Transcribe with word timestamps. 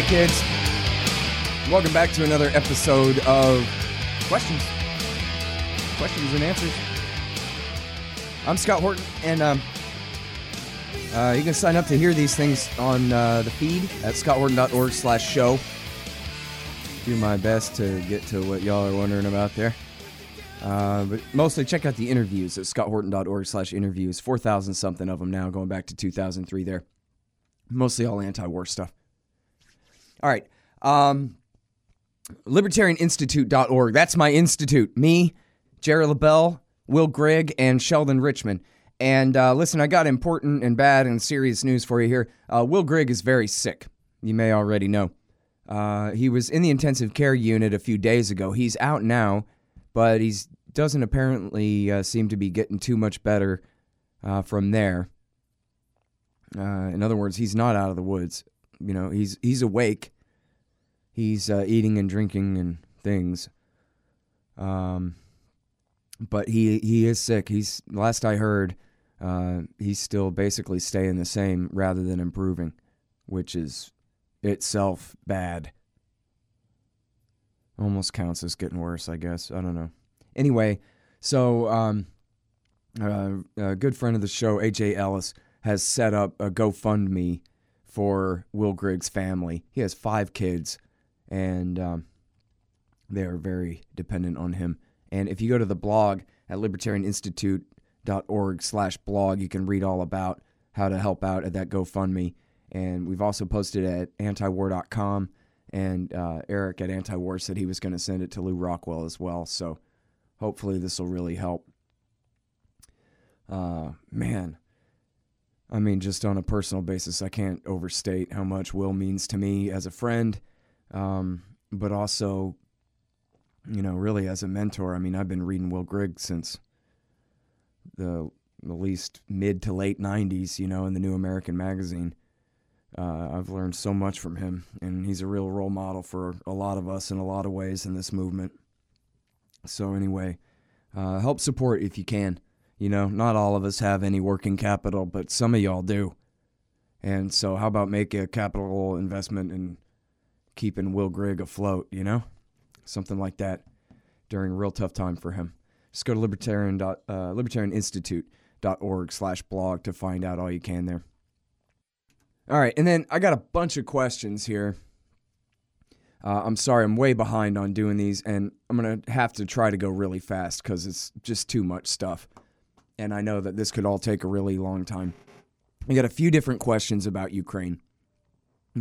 right, 0.00 0.08
kids. 0.08 0.42
Welcome 1.72 1.92
back 1.92 2.12
to 2.12 2.22
another 2.22 2.50
episode 2.54 3.18
of 3.20 3.66
Questions. 4.28 4.62
Questions 5.96 6.32
and 6.34 6.44
Answers. 6.44 6.72
I'm 8.46 8.56
Scott 8.56 8.80
Horton, 8.80 9.02
and 9.24 9.42
um, 9.42 9.60
uh, 11.14 11.34
you 11.36 11.42
can 11.42 11.52
sign 11.52 11.74
up 11.74 11.86
to 11.86 11.98
hear 11.98 12.14
these 12.14 12.36
things 12.36 12.68
on 12.78 13.12
uh, 13.12 13.42
the 13.42 13.50
feed 13.50 13.82
at 14.04 14.14
scotthorton.org 14.14 14.92
slash 14.92 15.28
show. 15.28 15.58
Do 17.04 17.16
my 17.16 17.36
best 17.36 17.74
to 17.76 18.00
get 18.02 18.22
to 18.28 18.40
what 18.48 18.62
y'all 18.62 18.86
are 18.86 18.96
wondering 18.96 19.26
about 19.26 19.52
there. 19.56 19.74
Uh, 20.62 21.06
but 21.06 21.20
mostly 21.32 21.64
check 21.64 21.86
out 21.86 21.96
the 21.96 22.08
interviews 22.08 22.56
at 22.56 22.64
scotthorton.org 22.66 23.46
slash 23.46 23.72
interviews. 23.72 24.20
4,000 24.20 24.74
something 24.74 25.08
of 25.08 25.18
them 25.18 25.32
now, 25.32 25.50
going 25.50 25.66
back 25.66 25.86
to 25.86 25.96
2003 25.96 26.62
there. 26.62 26.84
Mostly 27.68 28.06
all 28.06 28.20
anti-war 28.20 28.64
stuff. 28.64 28.92
All 30.22 30.30
right. 30.30 30.46
Um, 30.82 31.36
libertarianinstitute.org. 32.46 33.94
That's 33.94 34.16
my 34.16 34.30
institute. 34.30 34.96
Me, 34.96 35.34
Jerry 35.80 36.06
Labell, 36.06 36.60
Will 36.86 37.06
Grigg, 37.06 37.54
and 37.58 37.80
Sheldon 37.80 38.20
Richman. 38.20 38.60
And 39.00 39.36
uh, 39.36 39.54
listen, 39.54 39.80
I 39.80 39.86
got 39.86 40.06
important 40.06 40.64
and 40.64 40.76
bad 40.76 41.06
and 41.06 41.22
serious 41.22 41.62
news 41.62 41.84
for 41.84 42.02
you 42.02 42.08
here. 42.08 42.28
Uh, 42.48 42.64
Will 42.64 42.82
Grigg 42.82 43.10
is 43.10 43.20
very 43.20 43.46
sick. 43.46 43.86
You 44.22 44.34
may 44.34 44.52
already 44.52 44.88
know. 44.88 45.10
Uh, 45.68 46.12
he 46.12 46.28
was 46.28 46.50
in 46.50 46.62
the 46.62 46.70
intensive 46.70 47.14
care 47.14 47.34
unit 47.34 47.74
a 47.74 47.78
few 47.78 47.98
days 47.98 48.30
ago. 48.30 48.52
He's 48.52 48.76
out 48.80 49.02
now, 49.02 49.44
but 49.92 50.20
he 50.20 50.34
doesn't 50.72 51.02
apparently 51.02 51.92
uh, 51.92 52.02
seem 52.02 52.28
to 52.28 52.36
be 52.36 52.50
getting 52.50 52.78
too 52.78 52.96
much 52.96 53.22
better 53.22 53.62
uh, 54.24 54.42
from 54.42 54.70
there. 54.70 55.10
Uh, 56.56 56.88
in 56.88 57.02
other 57.02 57.16
words, 57.16 57.36
he's 57.36 57.54
not 57.54 57.76
out 57.76 57.90
of 57.90 57.96
the 57.96 58.02
woods. 58.02 58.44
You 58.80 58.94
know, 58.94 59.10
he's 59.10 59.38
he's 59.42 59.62
awake. 59.62 60.12
He's 61.10 61.50
uh, 61.50 61.64
eating 61.66 61.98
and 61.98 62.08
drinking 62.08 62.58
and 62.58 62.78
things. 63.02 63.48
Um, 64.56 65.16
but 66.20 66.48
he 66.48 66.78
he 66.78 67.06
is 67.06 67.18
sick. 67.18 67.48
He's 67.48 67.82
last 67.90 68.24
I 68.24 68.36
heard, 68.36 68.76
uh, 69.20 69.62
he's 69.78 69.98
still 69.98 70.30
basically 70.30 70.78
staying 70.78 71.16
the 71.16 71.24
same 71.24 71.70
rather 71.72 72.02
than 72.02 72.20
improving, 72.20 72.72
which 73.26 73.54
is 73.54 73.92
itself 74.42 75.16
bad. 75.26 75.72
Almost 77.78 78.12
counts 78.12 78.42
as 78.42 78.54
getting 78.54 78.78
worse, 78.78 79.08
I 79.08 79.16
guess. 79.16 79.50
I 79.50 79.60
don't 79.60 79.74
know. 79.74 79.90
Anyway, 80.34 80.80
so 81.20 81.68
um, 81.68 82.06
uh, 83.00 83.38
a 83.56 83.76
good 83.76 83.96
friend 83.96 84.16
of 84.16 84.22
the 84.22 84.28
show, 84.28 84.58
AJ 84.58 84.96
Ellis, 84.96 85.34
has 85.60 85.82
set 85.82 86.14
up 86.14 86.34
a 86.40 86.50
GoFundMe 86.50 87.40
for 87.98 88.46
Will 88.52 88.74
Grigg's 88.74 89.08
family. 89.08 89.64
He 89.72 89.80
has 89.80 89.92
five 89.92 90.32
kids, 90.32 90.78
and 91.28 91.80
um, 91.80 92.06
they 93.10 93.22
are 93.22 93.36
very 93.36 93.82
dependent 93.96 94.38
on 94.38 94.52
him. 94.52 94.78
And 95.10 95.28
if 95.28 95.40
you 95.40 95.48
go 95.48 95.58
to 95.58 95.64
the 95.64 95.74
blog 95.74 96.20
at 96.48 96.58
libertarianinstitute.org 96.58 98.62
slash 98.62 98.96
blog, 98.98 99.40
you 99.40 99.48
can 99.48 99.66
read 99.66 99.82
all 99.82 100.00
about 100.00 100.40
how 100.70 100.88
to 100.88 100.96
help 100.96 101.24
out 101.24 101.42
at 101.42 101.54
that 101.54 101.70
GoFundMe. 101.70 102.34
And 102.70 103.08
we've 103.08 103.20
also 103.20 103.44
posted 103.44 103.84
at 103.84 104.16
antiwar.com. 104.18 105.30
And 105.72 106.14
uh, 106.14 106.42
Eric 106.48 106.80
at 106.80 106.90
Antiwar 106.90 107.40
said 107.40 107.56
he 107.56 107.66
was 107.66 107.80
going 107.80 107.94
to 107.94 107.98
send 107.98 108.22
it 108.22 108.30
to 108.30 108.40
Lew 108.40 108.54
Rockwell 108.54 109.06
as 109.06 109.18
well. 109.18 109.44
So 109.44 109.80
hopefully 110.36 110.78
this 110.78 111.00
will 111.00 111.08
really 111.08 111.34
help. 111.34 111.66
Uh, 113.48 113.94
man, 114.12 114.56
I 115.70 115.78
mean, 115.78 116.00
just 116.00 116.24
on 116.24 116.38
a 116.38 116.42
personal 116.42 116.82
basis, 116.82 117.20
I 117.20 117.28
can't 117.28 117.62
overstate 117.66 118.32
how 118.32 118.44
much 118.44 118.72
Will 118.72 118.92
means 118.92 119.26
to 119.28 119.38
me 119.38 119.70
as 119.70 119.84
a 119.84 119.90
friend, 119.90 120.40
um, 120.92 121.42
but 121.70 121.92
also, 121.92 122.56
you 123.70 123.82
know, 123.82 123.92
really 123.94 124.28
as 124.28 124.42
a 124.42 124.48
mentor. 124.48 124.94
I 124.94 124.98
mean, 124.98 125.14
I've 125.14 125.28
been 125.28 125.42
reading 125.42 125.68
Will 125.68 125.82
Grigg 125.82 126.18
since 126.18 126.58
the 127.96 128.30
at 128.64 128.80
least 128.80 129.20
mid 129.28 129.62
to 129.62 129.72
late 129.72 130.00
90s, 130.00 130.58
you 130.58 130.66
know, 130.66 130.86
in 130.86 130.94
the 130.94 131.00
New 131.00 131.14
American 131.14 131.56
Magazine. 131.56 132.14
Uh, 132.96 133.28
I've 133.32 133.50
learned 133.50 133.76
so 133.76 133.92
much 133.92 134.18
from 134.18 134.36
him, 134.36 134.64
and 134.80 135.04
he's 135.04 135.20
a 135.20 135.26
real 135.26 135.50
role 135.50 135.70
model 135.70 136.02
for 136.02 136.34
a 136.46 136.52
lot 136.52 136.78
of 136.78 136.88
us 136.88 137.10
in 137.10 137.18
a 137.18 137.26
lot 137.26 137.44
of 137.44 137.52
ways 137.52 137.84
in 137.84 137.94
this 137.94 138.12
movement. 138.12 138.52
So, 139.66 139.94
anyway, 139.94 140.38
uh, 140.96 141.18
help 141.18 141.40
support 141.40 141.82
if 141.82 141.98
you 141.98 142.04
can. 142.04 142.40
You 142.78 142.88
know, 142.88 143.08
not 143.08 143.36
all 143.36 143.56
of 143.56 143.64
us 143.64 143.80
have 143.80 144.02
any 144.02 144.20
working 144.20 144.56
capital, 144.56 145.04
but 145.04 145.30
some 145.30 145.54
of 145.54 145.60
y'all 145.60 145.82
do. 145.82 146.14
And 147.02 147.32
so, 147.32 147.56
how 147.56 147.66
about 147.66 147.88
make 147.88 148.14
a 148.14 148.26
capital 148.26 148.96
investment 148.96 149.52
in 149.52 149.78
keeping 150.54 150.92
Will 150.92 151.08
Grigg 151.08 151.40
afloat, 151.40 151.88
you 151.90 152.04
know? 152.04 152.24
Something 152.84 153.18
like 153.18 153.36
that 153.38 153.62
during 154.28 154.52
a 154.52 154.54
real 154.54 154.70
tough 154.70 154.92
time 154.92 155.16
for 155.16 155.32
him. 155.32 155.54
Just 155.92 156.04
go 156.04 156.14
to 156.14 156.20
libertarian 156.20 156.78
dot, 156.78 157.00
uh, 157.08 157.32
libertarianinstitute.org 157.32 159.12
slash 159.12 159.42
blog 159.42 159.82
to 159.84 159.92
find 159.92 160.24
out 160.24 160.38
all 160.38 160.50
you 160.50 160.60
can 160.60 160.86
there. 160.86 161.04
All 162.50 162.58
right, 162.58 162.72
and 162.76 162.86
then 162.86 163.06
I 163.10 163.18
got 163.18 163.32
a 163.32 163.38
bunch 163.38 163.76
of 163.76 163.86
questions 163.86 164.46
here. 164.46 164.76
Uh, 166.24 166.42
I'm 166.44 166.56
sorry, 166.56 166.84
I'm 166.84 166.96
way 166.96 167.12
behind 167.12 167.56
on 167.56 167.72
doing 167.72 167.96
these, 167.96 168.22
and 168.22 168.52
I'm 168.68 168.76
going 168.76 169.02
to 169.02 169.12
have 169.12 169.32
to 169.34 169.44
try 169.44 169.70
to 169.70 169.76
go 169.76 169.88
really 169.88 170.18
fast 170.18 170.62
because 170.62 170.86
it's 170.86 171.12
just 171.22 171.48
too 171.48 171.62
much 171.62 171.86
stuff. 171.86 172.26
And 172.98 173.14
I 173.14 173.20
know 173.20 173.40
that 173.40 173.56
this 173.56 173.70
could 173.70 173.86
all 173.86 173.98
take 173.98 174.24
a 174.24 174.28
really 174.28 174.58
long 174.58 174.84
time. 174.84 175.14
I 175.88 175.94
got 175.94 176.04
a 176.04 176.10
few 176.10 176.30
different 176.30 176.60
questions 176.60 177.06
about 177.06 177.32
Ukraine. 177.32 177.80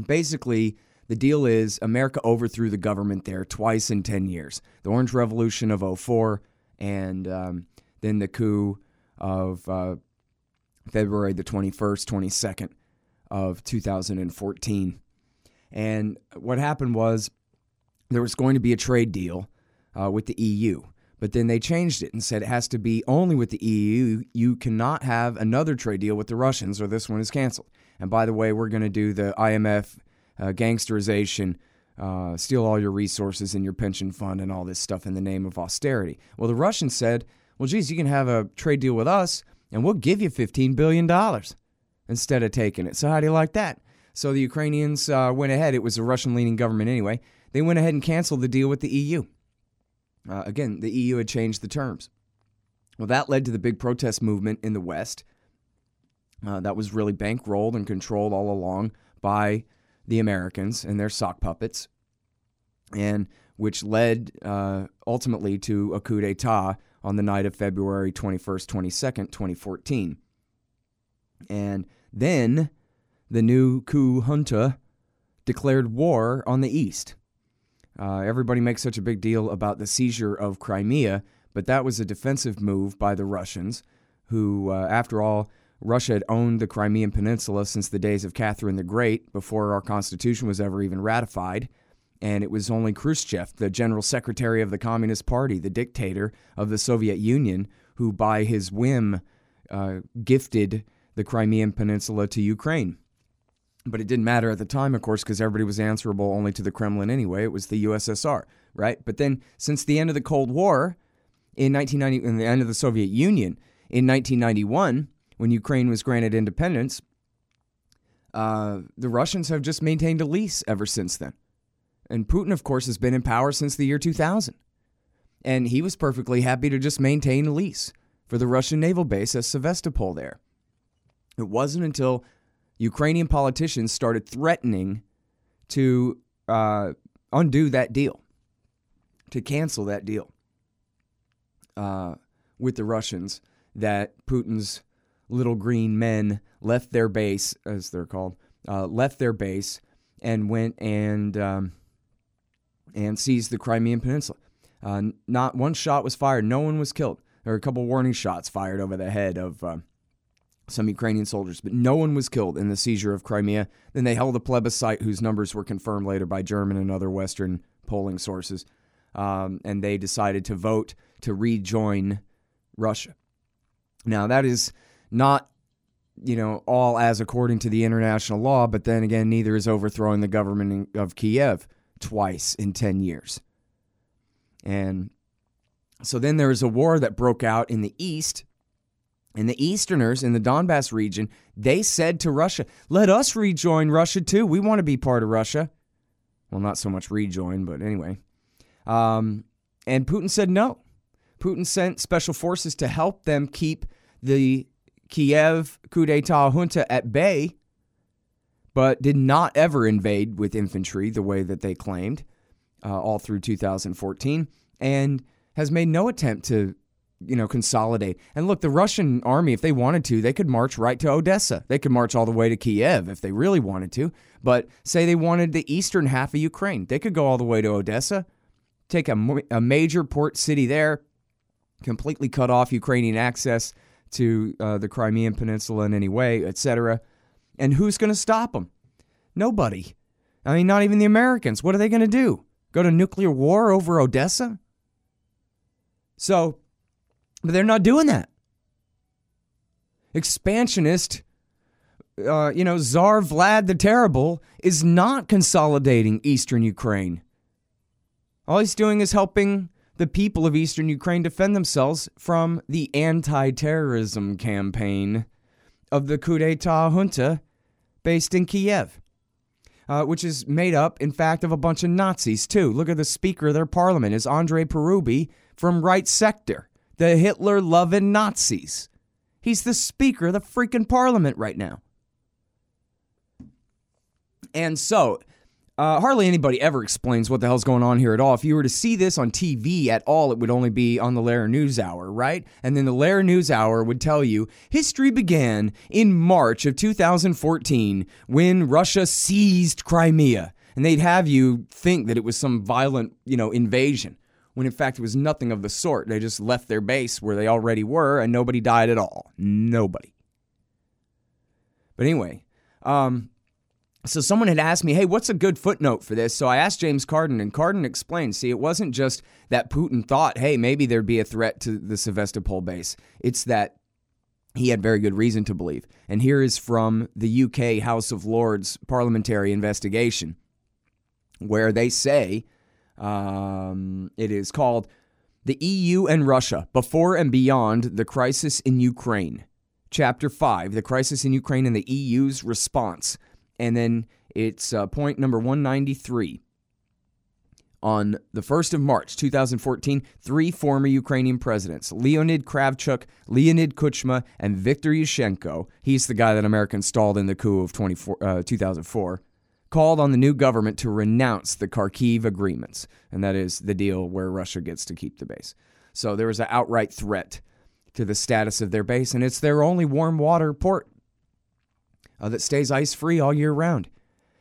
Basically, 0.07 0.77
the 1.07 1.15
deal 1.15 1.45
is 1.45 1.79
America 1.81 2.19
overthrew 2.23 2.69
the 2.69 2.77
government 2.77 3.25
there 3.25 3.45
twice 3.45 3.89
in 3.89 4.03
10 4.03 4.27
years 4.27 4.61
the 4.83 4.89
Orange 4.89 5.13
Revolution 5.13 5.71
of 5.71 5.99
04 5.99 6.41
and 6.79 7.27
um, 7.27 7.65
then 8.01 8.19
the 8.19 8.27
coup 8.27 8.79
of 9.17 9.67
uh, 9.69 9.95
February 10.89 11.33
the 11.33 11.43
21st, 11.43 12.05
22nd 12.05 12.69
of 13.31 13.63
2014. 13.63 14.99
And 15.71 16.17
what 16.35 16.59
happened 16.59 16.95
was 16.95 17.31
there 18.09 18.21
was 18.21 18.35
going 18.35 18.53
to 18.53 18.59
be 18.59 18.73
a 18.73 18.77
trade 18.77 19.11
deal 19.11 19.49
uh, 19.99 20.09
with 20.09 20.27
the 20.27 20.35
EU, 20.41 20.81
but 21.19 21.31
then 21.31 21.47
they 21.47 21.59
changed 21.59 22.03
it 22.03 22.13
and 22.13 22.23
said 22.23 22.41
it 22.41 22.47
has 22.47 22.67
to 22.69 22.77
be 22.77 23.03
only 23.07 23.35
with 23.35 23.49
the 23.49 23.63
EU. 23.63 24.23
You 24.33 24.55
cannot 24.55 25.03
have 25.03 25.37
another 25.37 25.75
trade 25.75 26.01
deal 26.01 26.15
with 26.15 26.27
the 26.27 26.35
Russians, 26.35 26.81
or 26.81 26.87
this 26.87 27.09
one 27.09 27.19
is 27.19 27.31
canceled. 27.31 27.67
And 27.99 28.09
by 28.09 28.25
the 28.25 28.33
way, 28.33 28.53
we're 28.53 28.69
going 28.69 28.83
to 28.83 28.89
do 28.89 29.13
the 29.13 29.33
IMF 29.37 29.97
uh, 30.39 30.45
gangsterization, 30.47 31.55
uh, 31.97 32.37
steal 32.37 32.63
all 32.63 32.79
your 32.79 32.91
resources 32.91 33.55
and 33.55 33.63
your 33.63 33.73
pension 33.73 34.11
fund 34.11 34.39
and 34.39 34.51
all 34.51 34.63
this 34.63 34.79
stuff 34.79 35.07
in 35.07 35.15
the 35.15 35.21
name 35.21 35.45
of 35.45 35.57
austerity. 35.57 36.19
Well, 36.37 36.47
the 36.47 36.55
Russians 36.55 36.95
said, 36.95 37.25
well, 37.57 37.67
geez, 37.67 37.89
you 37.89 37.97
can 37.97 38.05
have 38.05 38.27
a 38.27 38.49
trade 38.55 38.81
deal 38.81 38.93
with 38.93 39.07
us, 39.07 39.43
and 39.71 39.83
we'll 39.83 39.95
give 39.95 40.21
you 40.21 40.29
$15 40.29 40.75
billion 40.75 41.09
instead 42.07 42.43
of 42.43 42.51
taking 42.51 42.85
it. 42.85 42.95
So, 42.95 43.09
how 43.09 43.19
do 43.19 43.25
you 43.25 43.31
like 43.31 43.53
that? 43.53 43.81
So, 44.13 44.31
the 44.31 44.41
Ukrainians 44.41 45.09
uh, 45.09 45.31
went 45.33 45.51
ahead. 45.51 45.73
It 45.73 45.81
was 45.81 45.97
a 45.97 46.03
Russian 46.03 46.35
leaning 46.35 46.55
government 46.55 46.89
anyway. 46.89 47.19
They 47.53 47.63
went 47.63 47.79
ahead 47.79 47.93
and 47.95 48.03
canceled 48.03 48.41
the 48.41 48.47
deal 48.47 48.67
with 48.67 48.81
the 48.81 48.89
EU. 48.89 49.23
Uh, 50.29 50.43
again, 50.45 50.79
the 50.79 50.91
EU 50.91 51.17
had 51.17 51.27
changed 51.27 51.61
the 51.61 51.67
terms. 51.67 52.09
Well, 52.97 53.07
that 53.07 53.29
led 53.29 53.45
to 53.45 53.51
the 53.51 53.59
big 53.59 53.79
protest 53.79 54.21
movement 54.21 54.59
in 54.63 54.73
the 54.73 54.81
West. 54.81 55.23
Uh, 56.45 56.59
that 56.59 56.75
was 56.75 56.93
really 56.93 57.13
bankrolled 57.13 57.75
and 57.75 57.87
controlled 57.87 58.33
all 58.33 58.51
along 58.51 58.91
by 59.21 59.63
the 60.07 60.19
Americans 60.19 60.83
and 60.83 60.99
their 60.99 61.09
sock 61.09 61.41
puppets, 61.41 61.87
and 62.95 63.27
which 63.55 63.83
led 63.83 64.31
uh, 64.43 64.85
ultimately 65.05 65.57
to 65.57 65.93
a 65.93 65.99
coup 65.99 66.21
d'etat 66.21 66.77
on 67.03 67.15
the 67.15 67.23
night 67.23 67.45
of 67.45 67.55
February 67.55 68.11
21st, 68.11 68.65
22nd, 68.67 69.31
2014. 69.31 70.17
And 71.49 71.85
then 72.13 72.69
the 73.29 73.41
new 73.41 73.81
coup 73.81 74.21
junta 74.21 74.77
declared 75.45 75.93
war 75.93 76.43
on 76.47 76.61
the 76.61 76.77
East. 76.77 77.15
Uh, 77.99 78.19
everybody 78.19 78.61
makes 78.61 78.81
such 78.81 78.97
a 78.97 79.01
big 79.01 79.21
deal 79.21 79.49
about 79.49 79.79
the 79.79 79.87
seizure 79.87 80.33
of 80.33 80.59
Crimea, 80.59 81.23
but 81.53 81.65
that 81.65 81.83
was 81.83 81.99
a 81.99 82.05
defensive 82.05 82.61
move 82.61 82.99
by 82.99 83.15
the 83.15 83.25
Russians, 83.25 83.83
who, 84.25 84.69
uh, 84.69 84.87
after 84.89 85.21
all, 85.21 85.49
Russia 85.79 86.13
had 86.13 86.23
owned 86.27 86.59
the 86.59 86.67
Crimean 86.67 87.11
Peninsula 87.11 87.65
since 87.65 87.87
the 87.87 87.99
days 87.99 88.25
of 88.25 88.33
Catherine 88.33 88.75
the 88.75 88.83
Great, 88.83 89.31
before 89.31 89.73
our 89.73 89.81
Constitution 89.81 90.47
was 90.47 90.61
ever 90.61 90.81
even 90.81 91.01
ratified. 91.01 91.69
And 92.21 92.43
it 92.43 92.49
was 92.49 92.71
only 92.71 92.93
Khrushchev, 92.93 93.55
the 93.57 93.69
general 93.69 94.01
secretary 94.01 94.61
of 94.61 94.71
the 94.71 94.79
Communist 94.79 95.25
Party, 95.27 95.59
the 95.59 95.69
dictator 95.69 96.33
of 96.55 96.69
the 96.69 96.79
Soviet 96.79 97.17
Union, 97.17 97.67
who, 97.95 98.11
by 98.11 98.43
his 98.43 98.71
whim, 98.71 99.21
uh, 99.69 99.97
gifted 100.23 100.83
the 101.15 101.23
Crimean 101.23 101.71
Peninsula 101.71 102.27
to 102.27 102.41
Ukraine. 102.41 102.97
But 103.89 104.01
it 104.01 104.07
didn't 104.07 104.25
matter 104.25 104.51
at 104.51 104.57
the 104.57 104.65
time, 104.65 104.93
of 104.93 105.01
course, 105.01 105.23
because 105.23 105.39
everybody 105.39 105.63
was 105.63 105.79
answerable 105.79 106.33
only 106.33 106.51
to 106.53 106.61
the 106.61 106.71
Kremlin 106.71 107.09
anyway. 107.09 107.43
It 107.43 107.53
was 107.53 107.67
the 107.67 107.85
USSR, 107.85 108.43
right? 108.73 108.99
But 109.05 109.17
then, 109.17 109.41
since 109.57 109.85
the 109.85 109.97
end 109.97 110.09
of 110.09 110.13
the 110.13 110.21
Cold 110.21 110.51
War, 110.51 110.97
in 111.55 111.71
1990, 111.73 112.27
in 112.27 112.37
the 112.37 112.45
end 112.45 112.61
of 112.61 112.67
the 112.67 112.73
Soviet 112.73 113.09
Union, 113.09 113.57
in 113.89 114.05
1991, 114.05 115.07
when 115.37 115.51
Ukraine 115.51 115.89
was 115.89 116.03
granted 116.03 116.33
independence, 116.33 117.01
uh, 118.33 118.79
the 118.97 119.09
Russians 119.09 119.49
have 119.49 119.61
just 119.61 119.81
maintained 119.81 120.19
a 120.19 120.25
lease 120.25 120.63
ever 120.67 120.85
since 120.85 121.15
then. 121.15 121.33
And 122.09 122.27
Putin, 122.27 122.51
of 122.51 122.63
course, 122.63 122.85
has 122.87 122.97
been 122.97 123.13
in 123.13 123.21
power 123.21 123.51
since 123.51 123.75
the 123.75 123.85
year 123.85 123.99
2000. 123.99 124.53
And 125.45 125.67
he 125.69 125.81
was 125.81 125.95
perfectly 125.95 126.41
happy 126.41 126.69
to 126.69 126.79
just 126.79 126.99
maintain 126.99 127.47
a 127.47 127.53
lease 127.53 127.93
for 128.27 128.37
the 128.37 128.47
Russian 128.47 128.79
naval 128.79 129.05
base 129.05 129.33
at 129.35 129.45
Sevastopol 129.45 130.13
there. 130.13 130.39
It 131.37 131.47
wasn't 131.47 131.85
until 131.85 132.23
Ukrainian 132.77 133.27
politicians 133.27 133.91
started 133.91 134.27
threatening 134.27 135.03
to 135.69 136.17
uh, 136.47 136.93
undo 137.33 137.69
that 137.69 137.93
deal, 137.93 138.21
to 139.31 139.41
cancel 139.41 139.85
that 139.85 140.05
deal 140.05 140.31
uh, 141.75 142.15
with 142.59 142.75
the 142.75 142.83
Russians, 142.83 143.41
that 143.75 144.13
Putin's 144.25 144.81
little 145.29 145.55
green 145.55 145.99
men 145.99 146.39
left 146.61 146.91
their 146.91 147.09
base, 147.09 147.55
as 147.65 147.89
they're 147.89 148.05
called, 148.05 148.35
uh, 148.67 148.85
left 148.85 149.19
their 149.19 149.33
base 149.33 149.81
and 150.21 150.49
went 150.49 150.75
and 150.79 151.37
um, 151.37 151.73
and 152.95 153.19
seized 153.19 153.51
the 153.51 153.57
Crimean 153.57 153.99
Peninsula. 153.99 154.39
Uh, 154.81 155.01
not 155.27 155.55
one 155.55 155.73
shot 155.73 156.03
was 156.03 156.15
fired. 156.15 156.45
No 156.45 156.59
one 156.59 156.79
was 156.79 156.93
killed. 156.93 157.21
There 157.43 157.53
were 157.53 157.57
a 157.57 157.61
couple 157.61 157.85
warning 157.85 158.13
shots 158.13 158.49
fired 158.49 158.79
over 158.79 158.97
the 158.97 159.11
head 159.11 159.37
of 159.37 159.63
uh, 159.63 159.77
some 160.67 160.89
Ukrainian 160.89 161.25
soldiers, 161.25 161.61
but 161.61 161.73
no 161.73 161.95
one 161.95 162.13
was 162.13 162.29
killed 162.29 162.57
in 162.57 162.69
the 162.69 162.75
seizure 162.75 163.13
of 163.13 163.23
Crimea. 163.23 163.67
Then 163.93 164.03
they 164.03 164.15
held 164.15 164.35
a 164.35 164.39
plebiscite 164.39 165.01
whose 165.01 165.21
numbers 165.21 165.55
were 165.55 165.63
confirmed 165.63 166.05
later 166.05 166.25
by 166.25 166.41
German 166.41 166.77
and 166.77 166.91
other 166.91 167.09
Western 167.09 167.61
polling 167.85 168.17
sources. 168.17 168.65
Um, 169.15 169.61
and 169.63 169.83
they 169.83 169.97
decided 169.97 170.45
to 170.45 170.55
vote 170.55 170.93
to 171.21 171.33
rejoin 171.33 172.19
Russia. 172.77 173.15
Now, 174.05 174.27
that 174.27 174.45
is 174.45 174.73
not, 175.09 175.49
you 176.23 176.35
know, 176.35 176.63
all 176.65 176.97
as 176.97 177.21
according 177.21 177.59
to 177.59 177.69
the 177.69 177.83
international 177.83 178.39
law, 178.39 178.67
but 178.67 178.83
then 178.83 179.03
again, 179.03 179.29
neither 179.29 179.55
is 179.55 179.67
overthrowing 179.67 180.19
the 180.21 180.27
government 180.27 180.89
of 180.95 181.15
Kiev 181.15 181.67
twice 181.99 182.55
in 182.55 182.73
10 182.73 183.01
years. 183.01 183.41
And 184.63 185.09
so 186.03 186.19
then 186.19 186.37
there 186.37 186.49
was 186.49 186.61
a 186.61 186.67
war 186.67 186.99
that 186.99 187.15
broke 187.15 187.43
out 187.43 187.69
in 187.69 187.81
the 187.81 187.95
east. 187.97 188.43
And 189.37 189.47
the 189.47 189.63
Easterners 189.63 190.23
in 190.23 190.33
the 190.33 190.39
Donbass 190.39 190.91
region, 190.91 191.29
they 191.55 191.83
said 191.83 192.19
to 192.21 192.31
Russia, 192.31 192.65
let 192.89 193.07
us 193.07 193.35
rejoin 193.35 193.91
Russia 193.91 194.19
too. 194.19 194.47
We 194.47 194.59
want 194.59 194.79
to 194.79 194.83
be 194.83 194.97
part 194.97 195.21
of 195.21 195.29
Russia. 195.29 195.69
Well, 196.49 196.59
not 196.59 196.79
so 196.79 196.89
much 196.89 197.11
rejoin, 197.11 197.63
but 197.63 197.83
anyway. 197.83 198.17
Um, 198.87 199.43
and 199.85 200.07
Putin 200.07 200.27
said 200.29 200.49
no. 200.49 200.79
Putin 201.39 201.67
sent 201.67 201.99
special 201.99 202.33
forces 202.33 202.73
to 202.75 202.87
help 202.87 203.25
them 203.25 203.47
keep 203.47 203.85
the 204.23 204.67
Kiev 205.09 205.77
coup 205.91 206.07
d'etat 206.07 206.49
junta 206.49 206.91
at 206.91 207.11
bay, 207.11 207.57
but 208.73 209.03
did 209.03 209.15
not 209.15 209.55
ever 209.55 209.85
invade 209.85 210.39
with 210.39 210.55
infantry 210.55 211.11
the 211.11 211.21
way 211.21 211.43
that 211.43 211.61
they 211.61 211.75
claimed 211.75 212.23
uh, 212.83 212.99
all 212.99 213.19
through 213.19 213.41
2014, 213.41 214.47
and 214.79 215.23
has 215.53 215.71
made 215.71 215.87
no 215.89 216.07
attempt 216.07 216.45
to, 216.47 216.73
you 217.25 217.35
know, 217.35 217.47
consolidate. 217.47 218.19
And 218.35 218.47
look, 218.47 218.61
the 218.61 218.69
Russian 218.69 219.21
army, 219.23 219.53
if 219.53 219.61
they 219.61 219.71
wanted 219.71 220.05
to, 220.05 220.21
they 220.21 220.33
could 220.33 220.49
march 220.49 220.77
right 220.77 220.99
to 220.99 221.09
Odessa. 221.09 221.63
They 221.67 221.79
could 221.79 221.91
march 221.91 222.15
all 222.15 222.25
the 222.25 222.31
way 222.31 222.49
to 222.49 222.57
Kiev 222.57 223.09
if 223.09 223.21
they 223.21 223.31
really 223.31 223.59
wanted 223.59 223.91
to. 223.93 224.11
But 224.43 224.67
say 224.83 225.05
they 225.05 225.15
wanted 225.15 225.51
the 225.51 225.71
eastern 225.73 226.05
half 226.05 226.33
of 226.33 226.39
Ukraine, 226.39 226.85
they 226.85 226.99
could 226.99 227.13
go 227.13 227.25
all 227.25 227.37
the 227.37 227.43
way 227.43 227.61
to 227.61 227.69
Odessa, 227.69 228.25
take 228.87 229.09
a, 229.09 229.37
a 229.49 229.59
major 229.59 230.03
port 230.03 230.37
city 230.37 230.67
there, 230.67 231.01
completely 231.83 232.29
cut 232.29 232.49
off 232.49 232.71
Ukrainian 232.71 233.17
access 233.17 233.73
to 234.11 234.55
uh, 234.59 234.77
the 234.77 234.87
Crimean 234.87 235.35
Peninsula 235.35 235.85
in 235.85 235.93
any 235.93 236.07
way, 236.07 236.45
etc. 236.45 237.01
And 237.59 237.73
who's 237.73 237.97
going 237.97 238.11
to 238.11 238.15
stop 238.15 238.53
them? 238.53 238.69
Nobody. 239.35 239.95
I 240.45 240.53
mean, 240.53 240.67
not 240.67 240.83
even 240.83 240.99
the 240.99 241.05
Americans. 241.05 241.63
What 241.63 241.75
are 241.75 241.77
they 241.77 241.89
going 241.89 242.01
to 242.01 242.07
do? 242.07 242.45
Go 242.71 242.83
to 242.83 242.91
nuclear 242.91 243.31
war 243.31 243.71
over 243.71 243.99
Odessa? 243.99 244.59
So, 246.15 246.59
but 247.47 247.53
they're 247.53 247.63
not 247.63 247.81
doing 247.81 248.07
that. 248.07 248.29
Expansionist, 250.13 251.23
uh, 252.23 252.51
you 252.53 252.63
know, 252.63 252.77
Tsar 252.77 253.21
Vlad 253.21 253.67
the 253.67 253.75
Terrible 253.75 254.43
is 254.61 254.83
not 254.83 255.27
consolidating 255.29 256.19
eastern 256.23 256.61
Ukraine. 256.61 257.21
All 258.47 258.59
he's 258.59 258.75
doing 258.75 259.01
is 259.01 259.13
helping 259.13 259.69
the 259.95 260.07
people 260.07 260.45
of 260.45 260.55
eastern 260.55 260.89
Ukraine 260.89 261.23
defend 261.23 261.55
themselves 261.55 262.09
from 262.17 262.61
the 262.67 262.93
anti 262.93 263.51
terrorism 263.51 264.35
campaign 264.35 265.25
of 265.91 266.07
the 266.07 266.17
coup 266.17 266.37
d'etat 266.37 266.89
junta 266.89 267.41
based 268.03 268.33
in 268.33 268.45
Kiev, 268.45 268.99
uh, 269.87 270.03
which 270.03 270.23
is 270.23 270.47
made 270.47 270.73
up, 270.73 271.01
in 271.01 271.11
fact, 271.11 271.43
of 271.43 271.51
a 271.51 271.57
bunch 271.57 271.83
of 271.83 271.89
Nazis, 271.91 272.45
too. 272.45 272.71
Look 272.73 272.89
at 272.89 272.97
the 272.97 273.05
Speaker 273.05 273.47
of 273.47 273.53
their 273.53 273.65
parliament, 273.65 274.13
is 274.13 274.27
Andrei 274.27 274.65
Parubiy 274.65 275.29
from 275.55 275.83
Right 275.83 276.07
Sector, 276.07 276.69
the 276.97 277.17
Hitler 277.17 277.61
loving 277.61 278.11
Nazis. 278.11 278.89
He's 279.41 279.63
the 279.63 279.73
Speaker 279.73 280.27
of 280.27 280.33
the 280.33 280.41
freaking 280.41 280.87
parliament 280.87 281.37
right 281.37 281.57
now. 281.57 281.81
And 284.53 284.77
so, 284.77 285.19
uh, 285.77 285.99
hardly 285.99 286.27
anybody 286.27 286.59
ever 286.59 286.81
explains 286.81 287.29
what 287.29 287.39
the 287.39 287.45
hell's 287.45 287.63
going 287.63 287.83
on 287.83 287.99
here 287.99 288.13
at 288.15 288.19
all. 288.19 288.33
If 288.33 288.43
you 288.43 288.55
were 288.55 288.63
to 288.63 288.69
see 288.69 288.95
this 288.95 289.19
on 289.19 289.29
TV 289.29 289.87
at 289.87 290.01
all, 290.07 290.31
it 290.31 290.39
would 290.39 290.49
only 290.49 290.71
be 290.71 290.97
on 290.97 291.13
the 291.13 291.21
Lehrer 291.21 291.47
News 291.47 291.77
Hour, 291.77 292.11
right? 292.11 292.43
And 292.63 292.75
then 292.75 292.85
the 292.85 292.93
Lehrer 292.93 293.23
News 293.23 293.51
Hour 293.51 293.83
would 293.83 294.01
tell 294.01 294.23
you 294.23 294.47
history 294.71 295.11
began 295.11 295.71
in 295.91 296.15
March 296.15 296.65
of 296.65 296.75
2014 296.75 298.07
when 298.25 298.67
Russia 298.67 299.05
seized 299.05 299.85
Crimea. 299.85 300.51
And 300.75 300.83
they'd 300.83 300.99
have 300.99 301.27
you 301.27 301.67
think 301.69 302.07
that 302.07 302.17
it 302.17 302.23
was 302.23 302.37
some 302.37 302.63
violent, 302.63 303.13
you 303.25 303.37
know, 303.37 303.51
invasion, 303.51 304.17
when 304.57 304.65
in 304.65 304.71
fact 304.71 304.97
it 304.97 305.03
was 305.03 305.15
nothing 305.15 305.51
of 305.51 305.61
the 305.61 305.69
sort. 305.69 306.07
They 306.07 306.17
just 306.17 306.39
left 306.39 306.67
their 306.67 306.81
base 306.81 307.21
where 307.21 307.35
they 307.35 307.47
already 307.47 307.83
were 307.83 308.19
and 308.19 308.33
nobody 308.33 308.59
died 308.59 308.89
at 308.89 308.97
all. 308.97 309.31
Nobody. 309.37 310.15
But 311.95 312.07
anyway, 312.07 312.43
um, 312.81 313.29
so 314.03 314.19
someone 314.19 314.47
had 314.47 314.57
asked 314.57 314.83
me, 314.83 314.95
hey, 314.95 315.05
what's 315.05 315.29
a 315.29 315.35
good 315.35 315.59
footnote 315.59 316.03
for 316.03 316.15
this? 316.15 316.33
So 316.33 316.47
I 316.47 316.57
asked 316.57 316.79
James 316.79 317.05
Carden, 317.05 317.39
and 317.39 317.53
Carden 317.53 317.85
explained, 317.85 318.35
see, 318.35 318.49
it 318.49 318.57
wasn't 318.57 318.95
just 318.95 319.21
that 319.49 319.69
Putin 319.69 320.07
thought, 320.07 320.39
hey, 320.39 320.57
maybe 320.57 320.87
there'd 320.87 321.05
be 321.05 321.19
a 321.19 321.23
threat 321.23 321.59
to 321.59 321.77
the 321.77 321.95
Sevastopol 321.95 322.61
base. 322.61 322.95
It's 323.19 323.43
that 323.43 323.75
he 324.55 324.69
had 324.69 324.81
very 324.81 324.97
good 324.97 325.13
reason 325.13 325.43
to 325.43 325.53
believe. 325.53 325.85
And 326.09 326.19
here 326.19 326.41
is 326.41 326.57
from 326.57 327.09
the 327.15 327.43
UK 327.43 327.83
House 327.83 328.11
of 328.11 328.25
Lords 328.25 328.75
parliamentary 328.87 329.51
investigation, 329.51 330.35
where 331.37 331.71
they 331.71 331.89
say 331.89 332.45
um, 332.97 334.11
it 334.17 334.31
is 334.31 334.51
called 334.51 334.87
The 335.45 335.57
EU 335.59 336.05
and 336.05 336.27
Russia 336.27 336.67
Before 336.73 337.15
and 337.15 337.31
Beyond 337.31 337.83
the 337.97 338.05
Crisis 338.05 338.59
in 338.61 338.79
Ukraine. 338.79 339.45
Chapter 339.89 340.29
5 340.29 340.73
The 340.73 340.81
Crisis 340.81 341.25
in 341.25 341.33
Ukraine 341.33 341.65
and 341.65 341.75
the 341.75 341.85
EU's 341.91 342.43
Response. 342.43 343.17
And 343.59 343.75
then 343.75 344.05
it's 344.35 344.73
uh, 344.73 344.87
point 344.87 345.17
number 345.19 345.39
193. 345.39 346.41
On 347.83 348.17
the 348.33 348.41
1st 348.41 348.73
of 348.73 348.81
March 348.81 349.15
2014, 349.17 350.01
three 350.19 350.49
former 350.49 350.87
Ukrainian 350.87 351.37
presidents, 351.37 351.91
Leonid 351.91 352.43
Kravchuk, 352.43 353.03
Leonid 353.27 353.75
Kuchma, 353.75 354.23
and 354.39 354.57
Viktor 354.57 354.91
Yushchenko, 354.91 355.67
he's 355.83 356.07
the 356.07 356.15
guy 356.15 356.33
that 356.33 356.43
America 356.43 356.75
installed 356.75 357.19
in 357.19 357.27
the 357.27 357.35
coup 357.35 357.61
of 357.61 357.71
uh, 358.21 358.41
2004, 358.43 359.21
called 359.69 359.99
on 359.99 360.11
the 360.11 360.17
new 360.17 360.33
government 360.33 360.77
to 360.79 360.89
renounce 360.89 361.55
the 361.55 361.67
Kharkiv 361.67 362.25
agreements. 362.25 362.87
And 363.11 363.23
that 363.23 363.35
is 363.35 363.59
the 363.59 363.73
deal 363.73 364.07
where 364.07 364.31
Russia 364.31 364.61
gets 364.61 364.85
to 364.85 364.95
keep 364.95 365.19
the 365.19 365.25
base. 365.25 365.55
So 365.93 366.15
there 366.15 366.27
was 366.27 366.39
an 366.39 366.47
outright 366.49 366.93
threat 366.93 367.41
to 367.93 368.05
the 368.05 368.15
status 368.15 368.61
of 368.61 368.71
their 368.71 368.83
base, 368.83 369.13
and 369.13 369.23
it's 369.23 369.39
their 369.39 369.63
only 369.63 369.85
warm 369.85 370.17
water 370.17 370.53
port 370.53 370.87
uh, 372.19 372.29
that 372.29 372.41
stays 372.41 372.71
ice 372.71 372.93
free 372.93 373.19
all 373.19 373.33
year 373.33 373.51
round. 373.51 373.89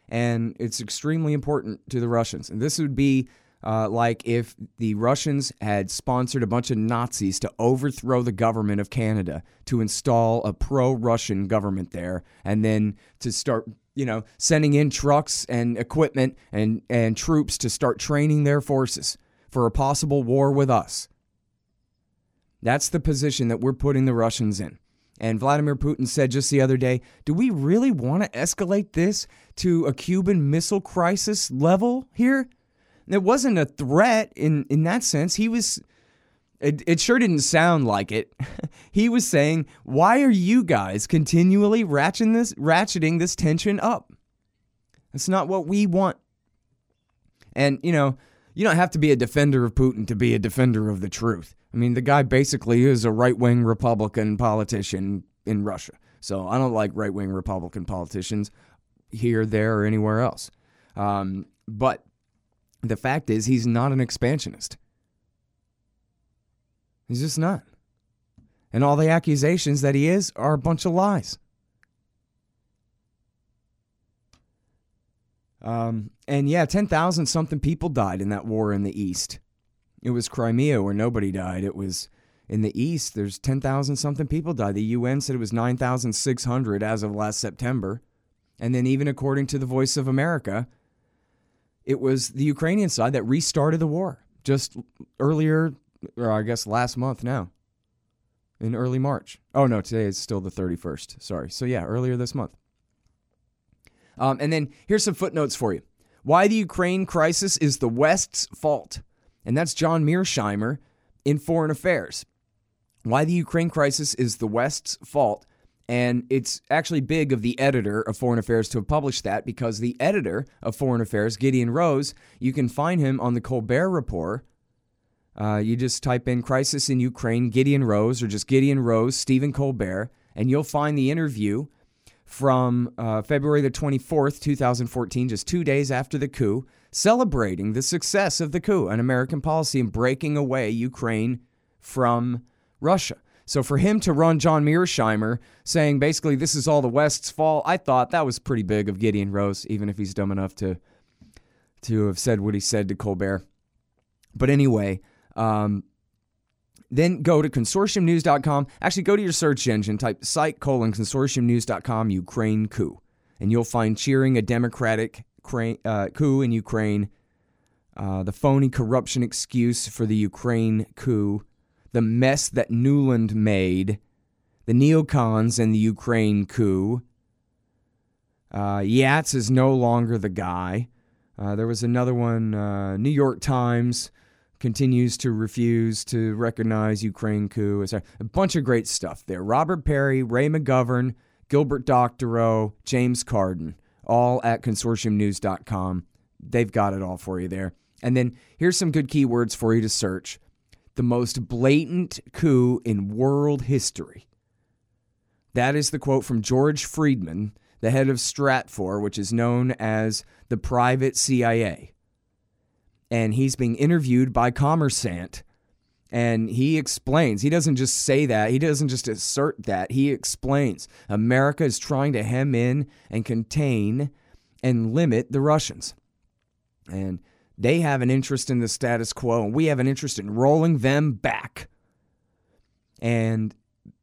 And 0.08 0.54
it's 0.60 0.80
extremely 0.80 1.32
important 1.32 1.80
to 1.90 1.98
the 1.98 2.08
Russians. 2.08 2.50
And 2.50 2.60
this 2.60 2.78
would 2.78 2.94
be 2.94 3.28
uh, 3.64 3.88
like 3.88 4.22
if 4.24 4.54
the 4.78 4.94
Russians 4.94 5.52
had 5.60 5.90
sponsored 5.90 6.42
a 6.42 6.46
bunch 6.46 6.70
of 6.70 6.78
Nazis 6.78 7.40
to 7.40 7.52
overthrow 7.58 8.22
the 8.22 8.32
government 8.32 8.80
of 8.80 8.90
Canada, 8.90 9.42
to 9.64 9.80
install 9.80 10.44
a 10.44 10.52
pro 10.52 10.92
Russian 10.92 11.48
government 11.48 11.90
there, 11.90 12.22
and 12.44 12.64
then 12.64 12.96
to 13.20 13.32
start, 13.32 13.68
you 13.96 14.06
know, 14.06 14.22
sending 14.38 14.74
in 14.74 14.90
trucks 14.90 15.44
and 15.48 15.76
equipment 15.76 16.36
and, 16.52 16.82
and 16.88 17.16
troops 17.16 17.58
to 17.58 17.70
start 17.70 17.98
training 17.98 18.44
their 18.44 18.60
forces 18.60 19.18
for 19.50 19.66
a 19.66 19.70
possible 19.70 20.22
war 20.22 20.52
with 20.52 20.70
us. 20.70 21.08
That's 22.62 22.88
the 22.88 23.00
position 23.00 23.48
that 23.48 23.60
we're 23.60 23.72
putting 23.72 24.04
the 24.04 24.14
Russians 24.14 24.60
in. 24.60 24.78
And 25.18 25.40
Vladimir 25.40 25.76
Putin 25.76 26.06
said 26.06 26.30
just 26.30 26.50
the 26.50 26.60
other 26.60 26.76
day, 26.76 27.00
do 27.24 27.32
we 27.32 27.48
really 27.48 27.90
want 27.90 28.22
to 28.22 28.28
escalate 28.38 28.92
this 28.92 29.26
to 29.56 29.86
a 29.86 29.94
Cuban 29.94 30.50
Missile 30.50 30.82
Crisis 30.82 31.50
level 31.50 32.06
here? 32.12 32.48
It 33.08 33.22
wasn't 33.22 33.58
a 33.58 33.64
threat 33.64 34.32
in, 34.36 34.66
in 34.68 34.82
that 34.82 35.02
sense. 35.04 35.36
He 35.36 35.48
was 35.48 35.80
It, 36.60 36.82
it 36.86 37.00
sure 37.00 37.18
didn't 37.18 37.40
sound 37.40 37.86
like 37.86 38.10
it. 38.10 38.32
he 38.90 39.08
was 39.08 39.26
saying, 39.26 39.66
Why 39.84 40.22
are 40.22 40.30
you 40.30 40.64
guys 40.64 41.06
continually 41.06 41.84
ratcheting 41.84 42.34
this, 42.34 42.54
ratcheting 42.54 43.18
this 43.18 43.36
tension 43.36 43.78
up? 43.80 44.12
That's 45.12 45.28
not 45.28 45.48
what 45.48 45.66
we 45.66 45.86
want. 45.86 46.16
And, 47.54 47.78
you 47.82 47.92
know, 47.92 48.18
you 48.54 48.64
don't 48.64 48.76
have 48.76 48.90
to 48.92 48.98
be 48.98 49.12
a 49.12 49.16
defender 49.16 49.64
of 49.64 49.74
Putin 49.74 50.06
to 50.06 50.16
be 50.16 50.34
a 50.34 50.38
defender 50.38 50.88
of 50.88 51.00
the 51.00 51.08
truth. 51.08 51.54
I 51.72 51.76
mean, 51.76 51.94
the 51.94 52.00
guy 52.00 52.22
basically 52.22 52.84
is 52.84 53.04
a 53.04 53.10
right 53.10 53.36
wing 53.36 53.64
Republican 53.64 54.36
politician 54.36 55.24
in 55.44 55.64
Russia. 55.64 55.92
So 56.20 56.48
I 56.48 56.58
don't 56.58 56.72
like 56.72 56.90
right 56.94 57.12
wing 57.12 57.30
Republican 57.30 57.84
politicians 57.84 58.50
here, 59.10 59.44
there, 59.46 59.78
or 59.78 59.84
anywhere 59.84 60.20
else. 60.20 60.50
Um, 60.96 61.46
but 61.68 62.02
the 62.82 62.96
fact 62.96 63.30
is, 63.30 63.46
he's 63.46 63.66
not 63.66 63.92
an 63.92 64.00
expansionist. 64.00 64.76
He's 67.08 67.20
just 67.20 67.38
not. 67.38 67.62
And 68.72 68.82
all 68.82 68.96
the 68.96 69.08
accusations 69.08 69.80
that 69.80 69.94
he 69.94 70.08
is 70.08 70.32
are 70.36 70.54
a 70.54 70.58
bunch 70.58 70.84
of 70.84 70.92
lies. 70.92 71.38
Um, 75.62 76.10
and 76.28 76.48
yeah, 76.48 76.64
10,000 76.64 77.26
something 77.26 77.58
people 77.58 77.88
died 77.88 78.20
in 78.20 78.28
that 78.28 78.44
war 78.44 78.72
in 78.72 78.82
the 78.82 79.00
East. 79.00 79.38
It 80.02 80.10
was 80.10 80.28
Crimea 80.28 80.82
where 80.82 80.94
nobody 80.94 81.32
died. 81.32 81.64
It 81.64 81.74
was 81.74 82.08
in 82.48 82.62
the 82.62 82.80
East, 82.80 83.14
there's 83.14 83.38
10,000 83.38 83.96
something 83.96 84.26
people 84.26 84.54
died. 84.54 84.76
The 84.76 84.82
UN 84.82 85.20
said 85.20 85.34
it 85.34 85.40
was 85.40 85.52
9,600 85.52 86.82
as 86.82 87.02
of 87.02 87.14
last 87.14 87.40
September. 87.40 88.02
And 88.60 88.74
then, 88.74 88.86
even 88.86 89.08
according 89.08 89.48
to 89.48 89.58
the 89.58 89.66
Voice 89.66 89.96
of 89.96 90.06
America, 90.08 90.68
it 91.84 92.00
was 92.00 92.30
the 92.30 92.44
Ukrainian 92.44 92.88
side 92.88 93.12
that 93.12 93.24
restarted 93.24 93.80
the 93.80 93.86
war 93.86 94.24
just 94.44 94.76
earlier, 95.18 95.74
or 96.16 96.30
I 96.30 96.42
guess 96.42 96.66
last 96.66 96.96
month 96.96 97.24
now, 97.24 97.50
in 98.60 98.74
early 98.74 98.98
March. 98.98 99.38
Oh, 99.54 99.66
no, 99.66 99.80
today 99.80 100.04
is 100.04 100.18
still 100.18 100.40
the 100.40 100.50
31st. 100.50 101.22
Sorry. 101.22 101.50
So, 101.50 101.64
yeah, 101.64 101.84
earlier 101.84 102.16
this 102.16 102.34
month. 102.34 102.56
Um, 104.18 104.38
and 104.40 104.52
then 104.52 104.72
here's 104.86 105.04
some 105.04 105.14
footnotes 105.14 105.54
for 105.54 105.72
you. 105.74 105.82
Why 106.22 106.48
the 106.48 106.54
Ukraine 106.56 107.06
crisis 107.06 107.56
is 107.58 107.78
the 107.78 107.88
West's 107.88 108.46
fault. 108.46 109.02
And 109.44 109.56
that's 109.56 109.74
John 109.74 110.04
Mearsheimer 110.04 110.78
in 111.24 111.38
Foreign 111.38 111.70
Affairs. 111.70 112.26
Why 113.04 113.24
the 113.24 113.32
Ukraine 113.32 113.70
crisis 113.70 114.14
is 114.14 114.38
the 114.38 114.48
West's 114.48 114.98
fault. 115.04 115.46
And 115.88 116.24
it's 116.30 116.62
actually 116.68 117.00
big 117.00 117.32
of 117.32 117.42
the 117.42 117.58
editor 117.60 118.00
of 118.02 118.16
Foreign 118.16 118.40
Affairs 118.40 118.68
to 118.70 118.78
have 118.78 118.88
published 118.88 119.22
that 119.22 119.46
because 119.46 119.78
the 119.78 119.96
editor 120.00 120.44
of 120.62 120.74
Foreign 120.74 121.00
Affairs, 121.00 121.36
Gideon 121.36 121.70
Rose, 121.70 122.12
you 122.40 122.52
can 122.52 122.68
find 122.68 123.00
him 123.00 123.20
on 123.20 123.34
the 123.34 123.40
Colbert 123.40 123.90
Report. 123.90 124.44
Uh, 125.36 125.56
you 125.56 125.76
just 125.76 126.02
type 126.02 126.28
in 126.28 126.42
crisis 126.42 126.88
in 126.88 126.98
Ukraine, 126.98 127.50
Gideon 127.50 127.84
Rose, 127.84 128.22
or 128.22 128.26
just 128.26 128.46
Gideon 128.46 128.80
Rose, 128.80 129.16
Stephen 129.16 129.52
Colbert, 129.52 130.10
and 130.34 130.50
you'll 130.50 130.64
find 130.64 130.96
the 130.96 131.10
interview 131.10 131.66
from 132.24 132.92
uh, 132.98 133.22
February 133.22 133.60
the 133.60 133.70
24th, 133.70 134.40
2014, 134.40 135.28
just 135.28 135.46
two 135.46 135.62
days 135.62 135.90
after 135.90 136.18
the 136.18 136.28
coup, 136.28 136.66
celebrating 136.90 137.72
the 137.72 137.82
success 137.82 138.40
of 138.40 138.52
the 138.52 138.60
coup 138.60 138.88
and 138.88 139.00
American 139.00 139.40
policy 139.40 139.78
in 139.78 139.88
breaking 139.88 140.36
away 140.36 140.70
Ukraine 140.70 141.40
from 141.78 142.42
Russia. 142.80 143.16
So 143.44 143.62
for 143.62 143.78
him 143.78 144.00
to 144.00 144.12
run 144.12 144.40
John 144.40 144.64
Mearsheimer 144.64 145.38
saying 145.62 146.00
basically 146.00 146.34
this 146.34 146.56
is 146.56 146.66
all 146.66 146.82
the 146.82 146.88
West's 146.88 147.30
fault, 147.30 147.62
I 147.64 147.76
thought 147.76 148.10
that 148.10 148.26
was 148.26 148.40
pretty 148.40 148.64
big 148.64 148.88
of 148.88 148.98
Gideon 148.98 149.30
Rose, 149.30 149.64
even 149.68 149.88
if 149.88 149.96
he's 149.96 150.14
dumb 150.14 150.32
enough 150.32 150.54
to 150.56 150.78
to 151.82 152.06
have 152.08 152.18
said 152.18 152.40
what 152.40 152.54
he 152.54 152.58
said 152.58 152.88
to 152.88 152.96
Colbert. 152.96 153.44
But 154.34 154.50
anyway, 154.50 155.00
um, 155.36 155.84
then 156.90 157.22
go 157.22 157.42
to 157.42 157.48
consortiumnews.com. 157.48 158.66
Actually, 158.80 159.02
go 159.02 159.16
to 159.16 159.22
your 159.22 159.32
search 159.32 159.66
engine, 159.66 159.98
type 159.98 160.24
site 160.24 160.60
colon 160.60 160.92
consortiumnews.com 160.92 162.10
Ukraine 162.10 162.66
coup, 162.66 163.00
and 163.40 163.50
you'll 163.50 163.64
find 163.64 163.96
cheering 163.96 164.36
a 164.36 164.42
democratic 164.42 165.24
uh, 165.84 166.08
coup 166.08 166.42
in 166.42 166.52
Ukraine, 166.52 167.08
uh, 167.96 168.22
the 168.22 168.32
phony 168.32 168.68
corruption 168.68 169.22
excuse 169.22 169.88
for 169.88 170.06
the 170.06 170.16
Ukraine 170.16 170.86
coup, 170.96 171.44
the 171.92 172.02
mess 172.02 172.48
that 172.48 172.70
Nuland 172.70 173.34
made, 173.34 173.98
the 174.66 174.72
neocons 174.72 175.58
and 175.58 175.74
the 175.74 175.78
Ukraine 175.78 176.46
coup. 176.46 177.02
Uh, 178.52 178.78
Yats 178.78 179.34
is 179.34 179.50
no 179.50 179.74
longer 179.74 180.18
the 180.18 180.28
guy. 180.28 180.88
Uh, 181.38 181.54
there 181.54 181.66
was 181.66 181.82
another 181.82 182.14
one, 182.14 182.54
uh, 182.54 182.96
New 182.96 183.10
York 183.10 183.40
Times 183.40 184.10
continues 184.58 185.16
to 185.18 185.32
refuse 185.32 186.04
to 186.06 186.34
recognize 186.34 187.04
Ukraine 187.04 187.48
coup. 187.48 187.84
A 187.92 188.24
bunch 188.24 188.56
of 188.56 188.64
great 188.64 188.88
stuff 188.88 189.24
there. 189.26 189.42
Robert 189.42 189.84
Parry, 189.84 190.22
Ray 190.22 190.48
McGovern, 190.48 191.14
Gilbert 191.48 191.84
Doctorow, 191.86 192.74
James 192.84 193.22
Carden, 193.22 193.76
all 194.04 194.40
at 194.42 194.62
consortiumnews.com. 194.62 196.06
They've 196.40 196.72
got 196.72 196.94
it 196.94 197.02
all 197.02 197.16
for 197.16 197.40
you 197.40 197.48
there. 197.48 197.74
And 198.02 198.16
then 198.16 198.36
here's 198.58 198.76
some 198.76 198.92
good 198.92 199.08
keywords 199.08 199.56
for 199.56 199.74
you 199.74 199.80
to 199.80 199.88
search 199.88 200.38
the 200.96 201.02
most 201.02 201.48
blatant 201.48 202.20
coup 202.32 202.80
in 202.84 203.08
world 203.08 203.62
history. 203.62 204.26
That 205.54 205.74
is 205.74 205.90
the 205.90 205.98
quote 205.98 206.24
from 206.24 206.42
George 206.42 206.84
Friedman, 206.84 207.52
the 207.80 207.90
head 207.90 208.08
of 208.08 208.16
Stratfor, 208.16 209.02
which 209.02 209.18
is 209.18 209.32
known 209.32 209.72
as 209.72 210.24
the 210.48 210.56
private 210.56 211.16
CIA 211.16 211.92
and 213.10 213.34
he's 213.34 213.56
being 213.56 213.76
interviewed 213.76 214.32
by 214.32 214.50
Kommersant. 214.50 215.42
And 216.10 216.48
he 216.48 216.78
explains, 216.78 217.42
he 217.42 217.50
doesn't 217.50 217.76
just 217.76 217.96
say 217.96 218.26
that, 218.26 218.50
he 218.50 218.58
doesn't 218.58 218.88
just 218.88 219.08
assert 219.08 219.56
that, 219.64 219.90
he 219.90 220.10
explains 220.10 220.88
America 221.08 221.64
is 221.64 221.78
trying 221.78 222.12
to 222.12 222.22
hem 222.22 222.54
in 222.54 222.86
and 223.10 223.24
contain 223.24 224.10
and 224.62 224.94
limit 224.94 225.32
the 225.32 225.40
Russians. 225.40 225.94
And 226.88 227.20
they 227.58 227.80
have 227.80 228.02
an 228.02 228.10
interest 228.10 228.50
in 228.50 228.60
the 228.60 228.68
status 228.68 229.12
quo, 229.12 229.44
and 229.44 229.54
we 229.54 229.66
have 229.66 229.78
an 229.78 229.88
interest 229.88 230.18
in 230.18 230.34
rolling 230.34 230.78
them 230.78 231.12
back. 231.12 231.68
And 233.00 233.54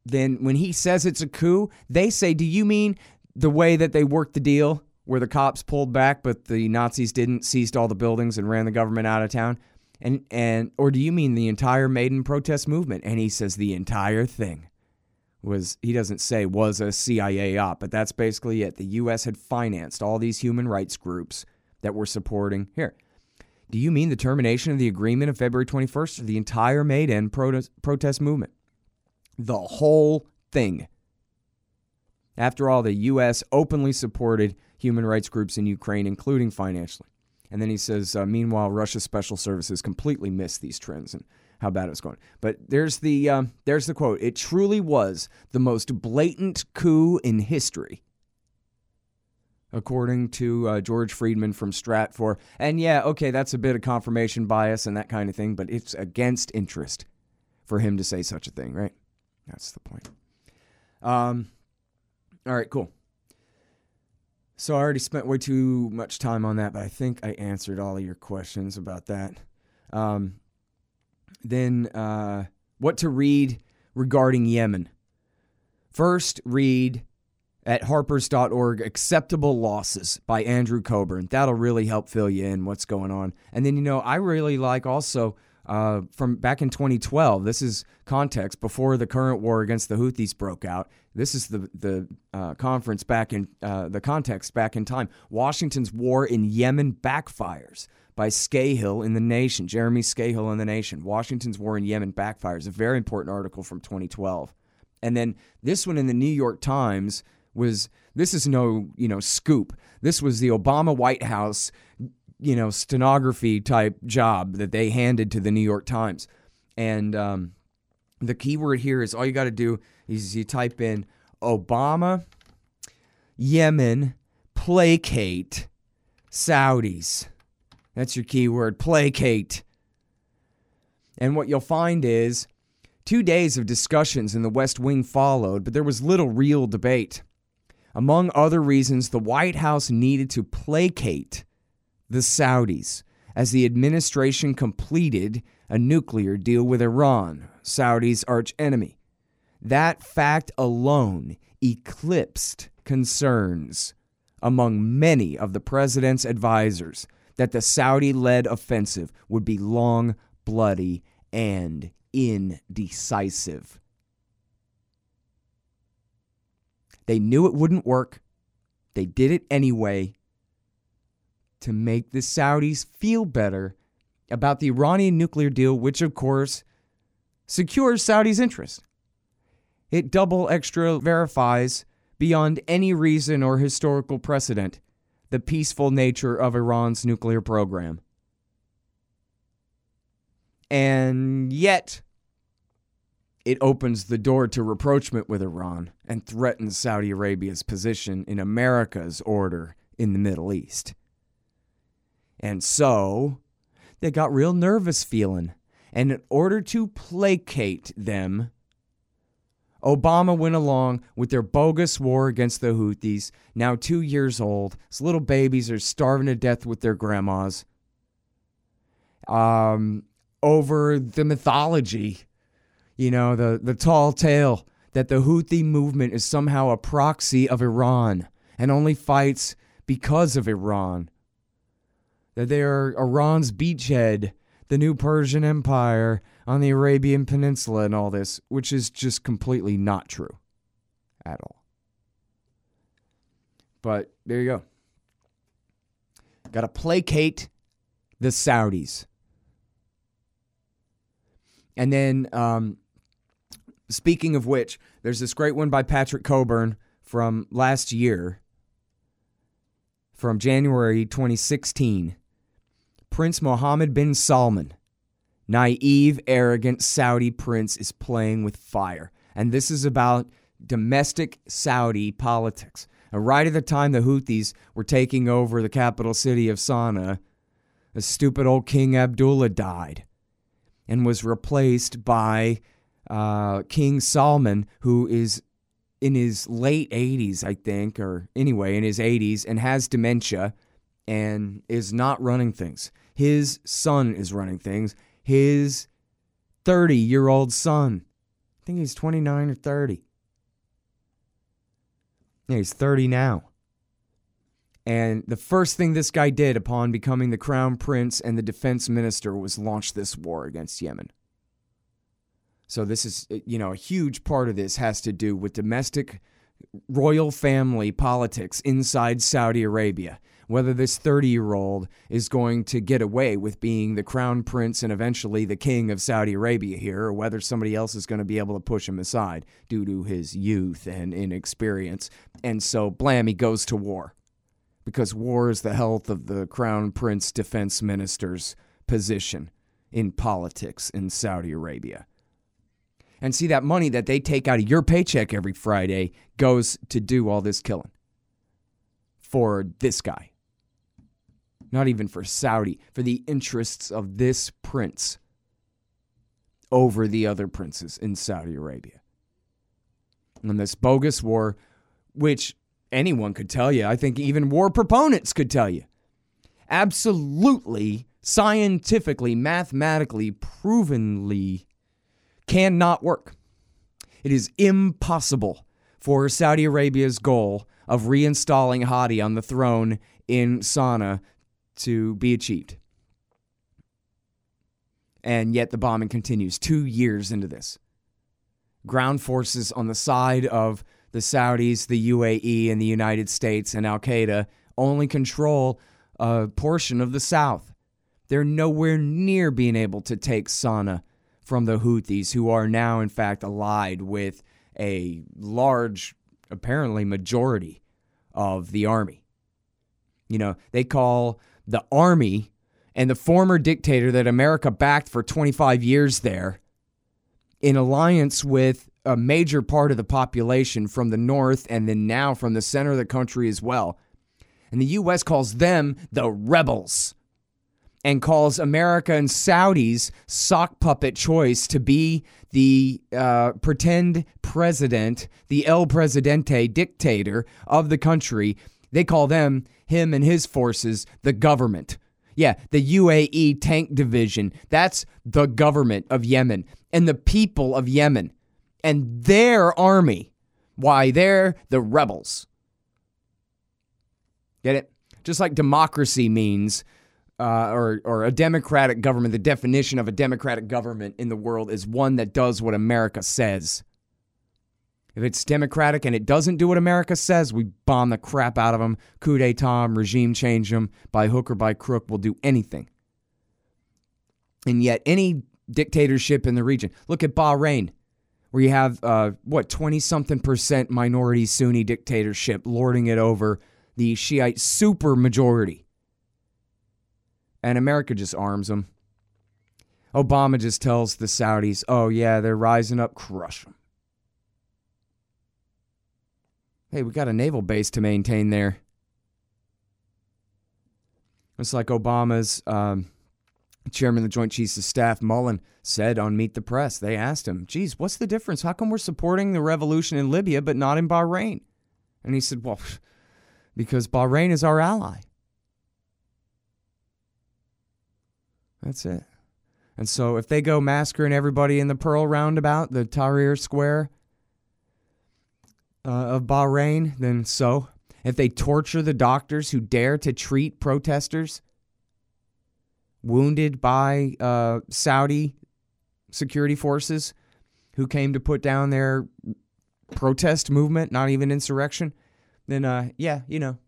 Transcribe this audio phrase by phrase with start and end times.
[0.04, 2.98] then when he says it's a coup, they say, Do you mean
[3.34, 4.82] the way that they worked the deal?
[5.04, 8.64] Where the cops pulled back, but the Nazis didn't, seized all the buildings and ran
[8.64, 9.58] the government out of town?
[10.00, 13.04] And and or do you mean the entire Maidan protest movement?
[13.04, 14.68] And he says the entire thing
[15.42, 18.76] was he doesn't say was a CIA op, but that's basically it.
[18.76, 21.44] The US had financed all these human rights groups
[21.82, 22.94] that were supporting here.
[23.70, 27.30] Do you mean the termination of the agreement of February 21st or the entire Maidan
[27.30, 28.52] protest, protest movement?
[29.38, 30.88] The whole thing.
[32.36, 33.42] After all, the U.S.
[33.52, 37.08] openly supported human rights groups in Ukraine, including financially.
[37.50, 41.24] And then he says, uh, meanwhile, Russia's special services completely missed these trends and
[41.60, 42.18] how bad it was going.
[42.40, 44.20] But there's the um, there's the quote.
[44.20, 48.02] It truly was the most blatant coup in history,
[49.72, 52.36] according to uh, George Friedman from Stratfor.
[52.58, 55.70] And yeah, okay, that's a bit of confirmation bias and that kind of thing, but
[55.70, 57.06] it's against interest
[57.64, 58.92] for him to say such a thing, right?
[59.46, 60.08] That's the point.
[61.02, 61.50] Um,
[62.46, 62.90] all right, cool.
[64.56, 67.80] So I already spent way too much time on that, but I think I answered
[67.80, 69.34] all of your questions about that.
[69.92, 70.34] Um,
[71.42, 72.44] then, uh,
[72.78, 73.60] what to read
[73.94, 74.88] regarding Yemen?
[75.90, 77.04] First, read
[77.66, 81.28] at harpers.org Acceptable Losses by Andrew Cockburn.
[81.30, 83.32] That'll really help fill you in what's going on.
[83.52, 87.44] And then, you know, I really like also uh, from back in 2012.
[87.44, 90.90] This is context before the current war against the Houthis broke out.
[91.14, 95.08] This is the the uh, conference back in uh, the context back in time.
[95.30, 99.66] Washington's war in Yemen backfires by Scahill in the Nation.
[99.66, 101.04] Jeremy Scahill in the Nation.
[101.04, 102.66] Washington's war in Yemen backfires.
[102.66, 104.54] A very important article from 2012.
[105.02, 109.20] And then this one in the New York Times was this is no you know
[109.20, 109.76] scoop.
[110.02, 111.72] This was the Obama White House
[112.44, 116.28] you know, stenography type job that they handed to the New York Times.
[116.76, 117.52] And um,
[118.20, 121.06] the keyword here is all you got to do is you type in
[121.42, 122.24] Obama,
[123.36, 124.14] Yemen,
[124.54, 125.68] placate,
[126.30, 127.28] Saudis.
[127.94, 129.62] That's your keyword, placate.
[131.18, 132.46] And what you'll find is
[133.04, 137.22] two days of discussions in the West Wing followed, but there was little real debate.
[137.94, 141.44] Among other reasons, the White House needed to placate
[142.14, 143.02] the Saudis
[143.34, 148.96] as the administration completed a nuclear deal with Iran, Saudi's archenemy.
[149.60, 153.94] That fact alone eclipsed concerns
[154.40, 161.02] among many of the president's advisors that the Saudi led offensive would be long, bloody,
[161.32, 163.80] and indecisive.
[167.06, 168.22] They knew it wouldn't work.
[168.94, 170.14] They did it anyway
[171.64, 173.74] to make the Saudis feel better
[174.30, 176.62] about the Iranian nuclear deal, which, of course,
[177.46, 178.82] secures Saudi's interest.
[179.90, 181.86] It double extra verifies,
[182.18, 184.78] beyond any reason or historical precedent,
[185.30, 188.00] the peaceful nature of Iran's nuclear program.
[190.70, 192.02] And yet,
[193.46, 199.22] it opens the door to rapprochement with Iran and threatens Saudi Arabia's position in America's
[199.22, 200.94] order in the Middle East.
[202.44, 203.38] And so
[204.00, 205.54] they got real nervous feeling.
[205.94, 208.50] And in order to placate them,
[209.82, 214.76] Obama went along with their bogus war against the Houthis, now two years old.
[214.90, 217.64] His little babies are starving to death with their grandmas.
[219.26, 220.02] Um,
[220.42, 222.24] over the mythology,
[222.98, 227.62] you know, the, the tall tale that the Houthi movement is somehow a proxy of
[227.62, 228.28] Iran
[228.58, 231.08] and only fights because of Iran
[232.34, 234.32] that they are Iran's beachhead,
[234.68, 239.76] the new Persian Empire on the Arabian Peninsula, and all this, which is just completely
[239.76, 240.38] not true
[241.24, 241.62] at all.
[243.82, 244.62] But there you go.
[246.50, 247.48] Got to placate
[248.20, 249.06] the Saudis.
[251.76, 252.78] And then, um,
[253.88, 258.40] speaking of which, there's this great one by Patrick Cockburn from last year,
[260.14, 262.16] from January 2016
[263.14, 264.74] Prince Mohammed bin Salman,
[265.46, 269.12] naive, arrogant Saudi prince, is playing with fire.
[269.36, 270.26] And this is about
[270.66, 272.88] domestic Saudi politics.
[273.12, 277.20] Right at the time the Houthis were taking over the capital city of Sana'a,
[277.92, 280.02] the stupid old King Abdullah died
[280.88, 282.62] and was replaced by
[283.08, 285.40] uh, King Salman, who is
[286.00, 290.52] in his late 80s, I think, or anyway, in his 80s, and has dementia
[291.06, 292.90] and is not running things.
[293.14, 294.94] His son is running things.
[295.22, 295.86] His
[296.64, 298.04] 30 year old son.
[298.04, 300.02] I think he's 29 or 30.
[302.48, 303.44] Yeah, he's 30 now.
[304.86, 308.88] And the first thing this guy did upon becoming the crown prince and the defense
[308.88, 311.10] minister was launch this war against Yemen.
[312.66, 315.52] So this is, uh, you know, a huge part of this has to do with
[315.54, 316.20] domestic
[316.88, 323.02] royal family politics inside Saudi Arabia whether this 30 year old is going to get
[323.02, 327.12] away with being the crown prince and eventually the king of Saudi Arabia here, or
[327.12, 330.36] whether somebody else is going to be able to push him aside due to his
[330.36, 332.10] youth and inexperience.
[332.42, 334.14] And so, blam, he goes to war
[334.84, 338.54] because war is the health of the crown prince defense minister's
[338.86, 339.50] position
[339.90, 342.06] in politics in Saudi Arabia.
[343.20, 347.00] And see, that money that they take out of your paycheck every Friday goes to
[347.00, 347.90] do all this killing
[349.22, 350.30] for this guy
[351.74, 355.18] not even for Saudi, for the interests of this prince
[356.70, 359.00] over the other princes in Saudi Arabia.
[360.40, 361.56] And this bogus war,
[362.14, 362.56] which
[362.92, 365.82] anyone could tell you, I think even war proponents could tell you,
[366.70, 371.66] absolutely, scientifically, mathematically, provenly
[372.46, 373.34] cannot work.
[374.22, 375.66] It is impossible
[375.98, 381.20] for Saudi Arabia's goal of reinstalling Hadi on the throne in Sana'a
[381.76, 382.76] to be achieved.
[385.22, 387.78] And yet the bombing continues two years into this.
[388.86, 393.86] Ground forces on the side of the Saudis, the UAE, and the United States and
[393.86, 395.80] Al Qaeda only control
[396.20, 397.72] a portion of the South.
[398.28, 401.02] They're nowhere near being able to take Sana'a
[401.42, 404.42] from the Houthis, who are now, in fact, allied with
[404.78, 406.14] a large,
[406.50, 407.82] apparently, majority
[408.34, 409.22] of the army.
[410.28, 412.50] You know, they call the army
[412.94, 416.60] and the former dictator that America backed for 25 years there
[417.60, 422.34] in alliance with a major part of the population from the north and then now
[422.34, 423.98] from the center of the country as well.
[424.70, 425.22] And the U.S.
[425.22, 427.14] calls them the rebels
[428.04, 435.66] and calls America and Saudis sock puppet choice to be the uh, pretend president, the
[435.66, 438.56] El Presidente dictator of the country.
[438.94, 441.98] They call them, him and his forces, the government.
[442.36, 444.52] Yeah, the UAE tank division.
[444.68, 448.32] That's the government of Yemen and the people of Yemen
[448.84, 450.30] and their army.
[450.76, 452.46] Why, they're the rebels.
[454.62, 454.92] Get it?
[455.24, 456.84] Just like democracy means,
[457.40, 461.68] uh, or, or a democratic government, the definition of a democratic government in the world
[461.68, 463.82] is one that does what America says.
[465.14, 468.74] If it's democratic and it doesn't do what America says, we bomb the crap out
[468.74, 472.36] of them, coup d'etat them, regime change them, by hook or by crook, we'll do
[472.42, 472.88] anything.
[474.66, 477.90] And yet, any dictatorship in the region, look at Bahrain,
[478.50, 483.60] where you have, uh, what, 20 something percent minority Sunni dictatorship lording it over
[483.96, 485.86] the Shiite super majority.
[487.62, 488.88] And America just arms them.
[490.14, 493.74] Obama just tells the Saudis, oh, yeah, they're rising up, crush them.
[496.94, 498.78] Hey, we got a naval base to maintain there.
[501.58, 503.10] It's like Obama's um,
[503.90, 507.00] chairman of the Joint Chiefs of Staff, Mullen, said on Meet the Press.
[507.00, 508.62] They asked him, geez, what's the difference?
[508.62, 511.62] How come we're supporting the revolution in Libya but not in Bahrain?
[512.22, 512.78] And he said, well,
[513.76, 515.22] because Bahrain is our ally.
[518.84, 519.24] That's it.
[519.96, 524.10] And so if they go massacring everybody in the Pearl Roundabout, the Tahrir Square,
[526.04, 527.88] uh, of Bahrain, then so.
[528.24, 531.60] If they torture the doctors who dare to treat protesters
[533.22, 535.54] wounded by uh, Saudi
[536.30, 537.34] security forces
[537.96, 539.26] who came to put down their
[540.14, 542.12] protest movement, not even insurrection,
[542.66, 543.78] then uh, yeah, you know,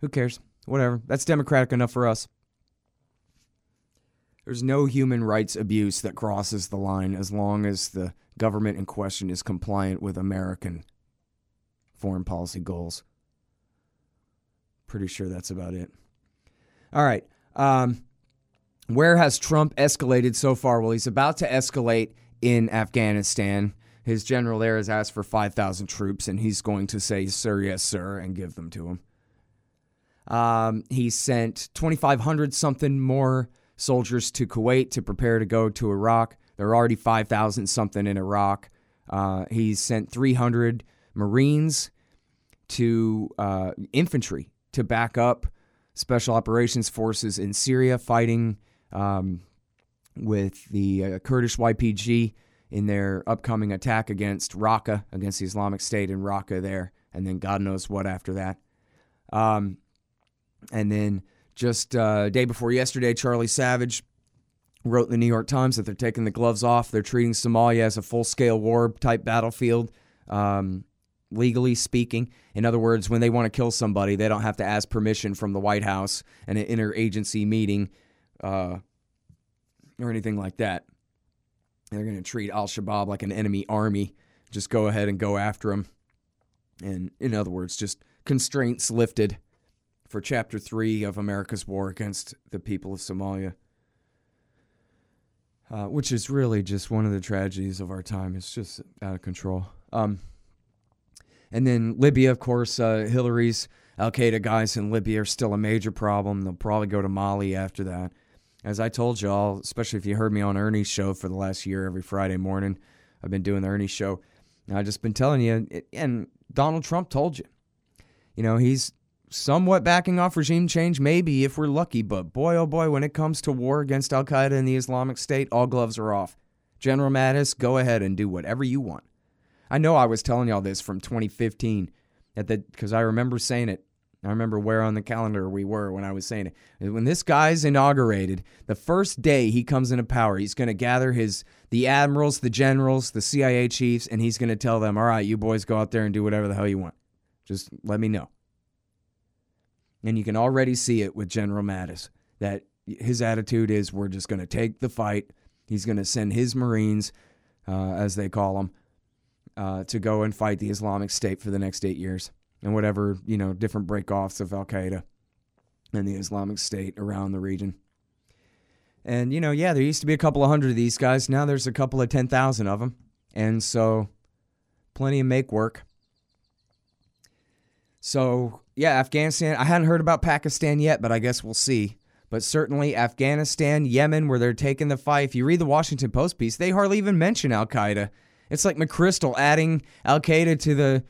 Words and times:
who 0.00 0.08
cares? 0.08 0.38
Whatever. 0.66 1.00
That's 1.06 1.24
democratic 1.24 1.72
enough 1.72 1.92
for 1.92 2.06
us. 2.06 2.28
There's 4.44 4.62
no 4.62 4.86
human 4.86 5.24
rights 5.24 5.56
abuse 5.56 6.00
that 6.00 6.14
crosses 6.14 6.68
the 6.68 6.76
line 6.76 7.14
as 7.14 7.32
long 7.32 7.66
as 7.66 7.90
the 7.90 8.14
government 8.38 8.78
in 8.78 8.86
question 8.86 9.30
is 9.30 9.42
compliant 9.42 10.02
with 10.02 10.16
American 10.16 10.84
foreign 12.00 12.24
policy 12.24 12.60
goals. 12.60 13.04
Pretty 14.86 15.06
sure 15.06 15.28
that's 15.28 15.50
about 15.50 15.74
it. 15.74 15.90
All 16.92 17.04
right. 17.04 17.24
Um, 17.54 18.02
where 18.88 19.16
has 19.16 19.38
Trump 19.38 19.76
escalated 19.76 20.34
so 20.34 20.54
far? 20.54 20.80
Well, 20.80 20.90
he's 20.90 21.06
about 21.06 21.36
to 21.38 21.48
escalate 21.48 22.10
in 22.42 22.68
Afghanistan. 22.70 23.74
His 24.02 24.24
general 24.24 24.58
there 24.58 24.76
has 24.76 24.88
asked 24.88 25.12
for 25.12 25.22
5,000 25.22 25.86
troops, 25.86 26.26
and 26.26 26.40
he's 26.40 26.62
going 26.62 26.86
to 26.88 26.98
say, 26.98 27.26
Sir, 27.26 27.60
yes, 27.60 27.82
sir, 27.82 28.18
and 28.18 28.34
give 28.34 28.54
them 28.54 28.70
to 28.70 28.88
him. 28.88 29.00
Um, 30.26 30.84
he 30.90 31.10
sent 31.10 31.68
2,500 31.74 32.54
something 32.54 32.98
more 32.98 33.48
soldiers 33.76 34.30
to 34.32 34.46
Kuwait 34.46 34.90
to 34.92 35.02
prepare 35.02 35.38
to 35.38 35.46
go 35.46 35.68
to 35.68 35.90
Iraq. 35.90 36.36
There 36.56 36.68
are 36.68 36.76
already 36.76 36.96
5,000 36.96 37.66
something 37.66 38.06
in 38.06 38.16
Iraq. 38.16 38.70
Uh, 39.08 39.44
he's 39.50 39.80
sent 39.80 40.10
300 40.10 40.84
Marines 41.14 41.90
to 42.68 43.28
uh, 43.38 43.72
infantry 43.92 44.48
to 44.72 44.84
back 44.84 45.18
up 45.18 45.46
special 45.94 46.34
operations 46.34 46.88
forces 46.88 47.38
in 47.38 47.52
Syria 47.52 47.98
fighting 47.98 48.58
um, 48.92 49.42
with 50.16 50.64
the 50.66 51.04
uh, 51.04 51.18
Kurdish 51.18 51.56
YPG 51.56 52.34
in 52.70 52.86
their 52.86 53.24
upcoming 53.26 53.72
attack 53.72 54.10
against 54.10 54.56
Raqqa, 54.56 55.04
against 55.12 55.40
the 55.40 55.44
Islamic 55.44 55.80
State 55.80 56.10
in 56.10 56.20
Raqqa 56.20 56.62
there, 56.62 56.92
and 57.12 57.26
then 57.26 57.38
God 57.38 57.60
knows 57.60 57.90
what 57.90 58.06
after 58.06 58.34
that. 58.34 58.58
Um, 59.32 59.78
and 60.72 60.90
then 60.90 61.22
just 61.54 61.96
uh, 61.96 62.30
day 62.30 62.44
before 62.44 62.72
yesterday, 62.72 63.14
Charlie 63.14 63.46
Savage 63.46 64.02
wrote 64.84 65.06
in 65.06 65.10
the 65.10 65.18
New 65.18 65.26
York 65.26 65.46
Times 65.46 65.76
that 65.76 65.84
they're 65.84 65.94
taking 65.94 66.24
the 66.24 66.30
gloves 66.30 66.62
off. 66.62 66.90
They're 66.90 67.02
treating 67.02 67.32
Somalia 67.32 67.80
as 67.80 67.96
a 67.96 68.02
full 68.02 68.24
scale 68.24 68.58
war 68.58 68.94
type 69.00 69.24
battlefield. 69.24 69.90
Um, 70.28 70.84
legally 71.30 71.74
speaking. 71.74 72.30
In 72.54 72.64
other 72.64 72.78
words, 72.78 73.08
when 73.08 73.20
they 73.20 73.30
want 73.30 73.46
to 73.46 73.56
kill 73.56 73.70
somebody, 73.70 74.16
they 74.16 74.28
don't 74.28 74.42
have 74.42 74.56
to 74.58 74.64
ask 74.64 74.88
permission 74.88 75.34
from 75.34 75.52
the 75.52 75.60
White 75.60 75.84
House 75.84 76.22
and 76.46 76.58
an 76.58 76.66
interagency 76.66 77.46
meeting 77.46 77.90
uh, 78.42 78.78
or 80.00 80.10
anything 80.10 80.36
like 80.36 80.56
that. 80.58 80.84
They're 81.90 82.04
going 82.04 82.16
to 82.16 82.22
treat 82.22 82.50
Al 82.50 82.66
Shabaab 82.66 83.08
like 83.08 83.22
an 83.22 83.32
enemy 83.32 83.64
army. 83.68 84.14
Just 84.50 84.70
go 84.70 84.86
ahead 84.86 85.08
and 85.08 85.18
go 85.18 85.36
after 85.36 85.70
them. 85.70 85.86
And 86.82 87.10
in 87.20 87.34
other 87.34 87.50
words, 87.50 87.76
just 87.76 88.02
constraints 88.24 88.90
lifted 88.90 89.38
for 90.08 90.20
Chapter 90.20 90.58
3 90.58 91.04
of 91.04 91.18
America's 91.18 91.68
war 91.68 91.88
against 91.88 92.34
the 92.50 92.58
people 92.58 92.92
of 92.92 93.00
Somalia. 93.00 93.54
Uh, 95.70 95.84
which 95.84 96.10
is 96.10 96.28
really 96.28 96.64
just 96.64 96.90
one 96.90 97.06
of 97.06 97.12
the 97.12 97.20
tragedies 97.20 97.80
of 97.80 97.92
our 97.92 98.02
time. 98.02 98.34
It's 98.34 98.52
just 98.52 98.80
out 99.02 99.14
of 99.14 99.22
control. 99.22 99.66
Um, 99.92 100.18
and 101.52 101.66
then 101.66 101.96
Libya, 101.98 102.30
of 102.30 102.38
course, 102.38 102.78
uh, 102.78 103.08
Hillary's 103.10 103.68
Al 103.98 104.10
Qaeda 104.10 104.40
guys 104.40 104.76
in 104.76 104.90
Libya 104.90 105.22
are 105.22 105.26
still 105.26 105.52
a 105.52 105.58
major 105.58 105.90
problem. 105.90 106.42
They'll 106.42 106.52
probably 106.54 106.86
go 106.86 107.02
to 107.02 107.08
Mali 107.08 107.54
after 107.54 107.84
that. 107.84 108.12
As 108.64 108.78
I 108.78 108.88
told 108.88 109.20
y'all, 109.20 109.58
especially 109.60 109.98
if 109.98 110.06
you 110.06 110.16
heard 110.16 110.32
me 110.32 110.40
on 110.40 110.56
Ernie's 110.56 110.86
show 110.86 111.14
for 111.14 111.28
the 111.28 111.34
last 111.34 111.66
year 111.66 111.86
every 111.86 112.02
Friday 112.02 112.36
morning, 112.36 112.78
I've 113.22 113.30
been 113.30 113.42
doing 113.42 113.62
the 113.62 113.68
Ernie 113.68 113.86
show. 113.86 114.20
I've 114.72 114.84
just 114.84 115.02
been 115.02 115.12
telling 115.14 115.40
you, 115.40 115.66
and 115.92 116.28
Donald 116.52 116.84
Trump 116.84 117.08
told 117.08 117.38
you. 117.38 117.44
You 118.36 118.42
know, 118.42 118.56
he's 118.56 118.92
somewhat 119.30 119.84
backing 119.84 120.18
off 120.18 120.36
regime 120.36 120.68
change, 120.68 121.00
maybe 121.00 121.44
if 121.44 121.58
we're 121.58 121.66
lucky, 121.66 122.02
but 122.02 122.32
boy, 122.32 122.56
oh 122.56 122.66
boy, 122.66 122.90
when 122.90 123.04
it 123.04 123.14
comes 123.14 123.40
to 123.42 123.52
war 123.52 123.80
against 123.80 124.12
Al 124.12 124.24
Qaeda 124.24 124.52
and 124.52 124.66
the 124.66 124.76
Islamic 124.76 125.18
State, 125.18 125.48
all 125.52 125.66
gloves 125.66 125.98
are 125.98 126.12
off. 126.12 126.36
General 126.78 127.10
Mattis, 127.10 127.56
go 127.56 127.78
ahead 127.78 128.02
and 128.02 128.16
do 128.16 128.28
whatever 128.28 128.64
you 128.64 128.80
want. 128.80 129.04
I 129.70 129.78
know 129.78 129.96
I 129.96 130.06
was 130.06 130.22
telling 130.22 130.48
y'all 130.48 130.60
this 130.60 130.80
from 130.80 131.00
2015 131.00 131.90
at 132.36 132.46
the 132.48 132.58
because 132.58 132.92
I 132.92 133.00
remember 133.00 133.38
saying 133.38 133.68
it 133.68 133.84
I 134.22 134.28
remember 134.28 134.58
where 134.58 134.82
on 134.82 134.94
the 134.94 135.02
calendar 135.02 135.48
we 135.48 135.64
were 135.64 135.90
when 135.90 136.04
I 136.04 136.12
was 136.12 136.26
saying 136.26 136.52
it. 136.80 136.90
When 136.90 137.04
this 137.04 137.22
guy's 137.22 137.64
inaugurated, 137.64 138.42
the 138.66 138.74
first 138.74 139.22
day 139.22 139.50
he 139.50 139.64
comes 139.64 139.90
into 139.90 140.04
power, 140.04 140.36
he's 140.36 140.52
going 140.52 140.68
to 140.68 140.74
gather 140.74 141.12
his 141.12 141.42
the 141.70 141.86
admirals, 141.86 142.40
the 142.40 142.50
generals, 142.50 143.12
the 143.12 143.22
CIA 143.22 143.68
chiefs, 143.68 144.06
and 144.06 144.20
he's 144.20 144.36
going 144.36 144.50
to 144.50 144.56
tell 144.56 144.78
them, 144.78 144.98
"All 144.98 145.04
right, 145.04 145.24
you 145.24 145.38
boys 145.38 145.64
go 145.64 145.78
out 145.78 145.90
there 145.90 146.04
and 146.04 146.12
do 146.12 146.22
whatever 146.22 146.48
the 146.48 146.54
hell 146.54 146.68
you 146.68 146.78
want. 146.78 146.94
Just 147.46 147.70
let 147.82 147.98
me 147.98 148.08
know." 148.08 148.28
And 150.04 150.18
you 150.18 150.24
can 150.24 150.36
already 150.36 150.74
see 150.74 151.00
it 151.00 151.16
with 151.16 151.28
General 151.28 151.64
Mattis 151.64 152.10
that 152.40 152.64
his 152.86 153.22
attitude 153.22 153.70
is, 153.70 153.90
"We're 153.90 154.08
just 154.08 154.28
going 154.28 154.40
to 154.40 154.46
take 154.46 154.80
the 154.80 154.90
fight." 154.90 155.30
He's 155.66 155.86
going 155.86 155.98
to 155.98 156.04
send 156.04 156.34
his 156.34 156.54
Marines, 156.54 157.12
uh, 157.66 157.92
as 157.92 158.16
they 158.16 158.28
call 158.28 158.56
them, 158.56 158.72
uh, 159.60 159.84
to 159.84 159.98
go 159.98 160.22
and 160.22 160.34
fight 160.34 160.58
the 160.58 160.70
Islamic 160.70 161.10
State 161.10 161.38
for 161.38 161.50
the 161.50 161.58
next 161.58 161.84
eight 161.84 161.98
years 161.98 162.30
and 162.62 162.72
whatever, 162.72 163.18
you 163.26 163.36
know, 163.36 163.52
different 163.52 163.86
breakoffs 163.86 164.40
of 164.40 164.54
Al 164.54 164.64
Qaeda 164.64 165.02
and 165.92 166.08
the 166.08 166.14
Islamic 166.14 166.58
State 166.58 166.94
around 166.96 167.32
the 167.32 167.40
region. 167.40 167.74
And, 169.04 169.34
you 169.34 169.40
know, 169.40 169.50
yeah, 169.50 169.74
there 169.74 169.82
used 169.82 170.00
to 170.00 170.06
be 170.06 170.14
a 170.14 170.18
couple 170.18 170.42
of 170.42 170.48
hundred 170.48 170.70
of 170.70 170.76
these 170.76 170.96
guys. 170.96 171.28
Now 171.28 171.44
there's 171.44 171.66
a 171.66 171.72
couple 171.72 172.00
of 172.00 172.08
10,000 172.08 172.66
of 172.66 172.80
them. 172.80 172.96
And 173.34 173.62
so 173.62 174.08
plenty 174.94 175.20
of 175.20 175.26
make 175.26 175.52
work. 175.52 175.84
So, 178.00 178.60
yeah, 178.76 178.98
Afghanistan. 178.98 179.56
I 179.56 179.64
hadn't 179.64 179.88
heard 179.88 180.00
about 180.00 180.22
Pakistan 180.22 180.80
yet, 180.80 181.02
but 181.02 181.12
I 181.12 181.18
guess 181.18 181.44
we'll 181.44 181.52
see. 181.52 181.98
But 182.30 182.42
certainly 182.42 182.96
Afghanistan, 182.96 183.84
Yemen, 183.84 184.26
where 184.26 184.38
they're 184.38 184.54
taking 184.54 184.88
the 184.88 184.96
fight. 184.96 185.28
If 185.28 185.34
you 185.34 185.44
read 185.44 185.60
the 185.60 185.66
Washington 185.66 186.10
Post 186.10 186.38
piece, 186.38 186.56
they 186.56 186.70
hardly 186.70 186.96
even 186.96 187.18
mention 187.18 187.52
Al 187.52 187.66
Qaeda. 187.66 188.08
It's 188.50 188.64
like 188.64 188.76
McChrystal 188.76 189.34
adding 189.38 189.82
Al 190.04 190.20
Qaeda 190.20 190.58
to 190.60 190.74
the 190.74 191.04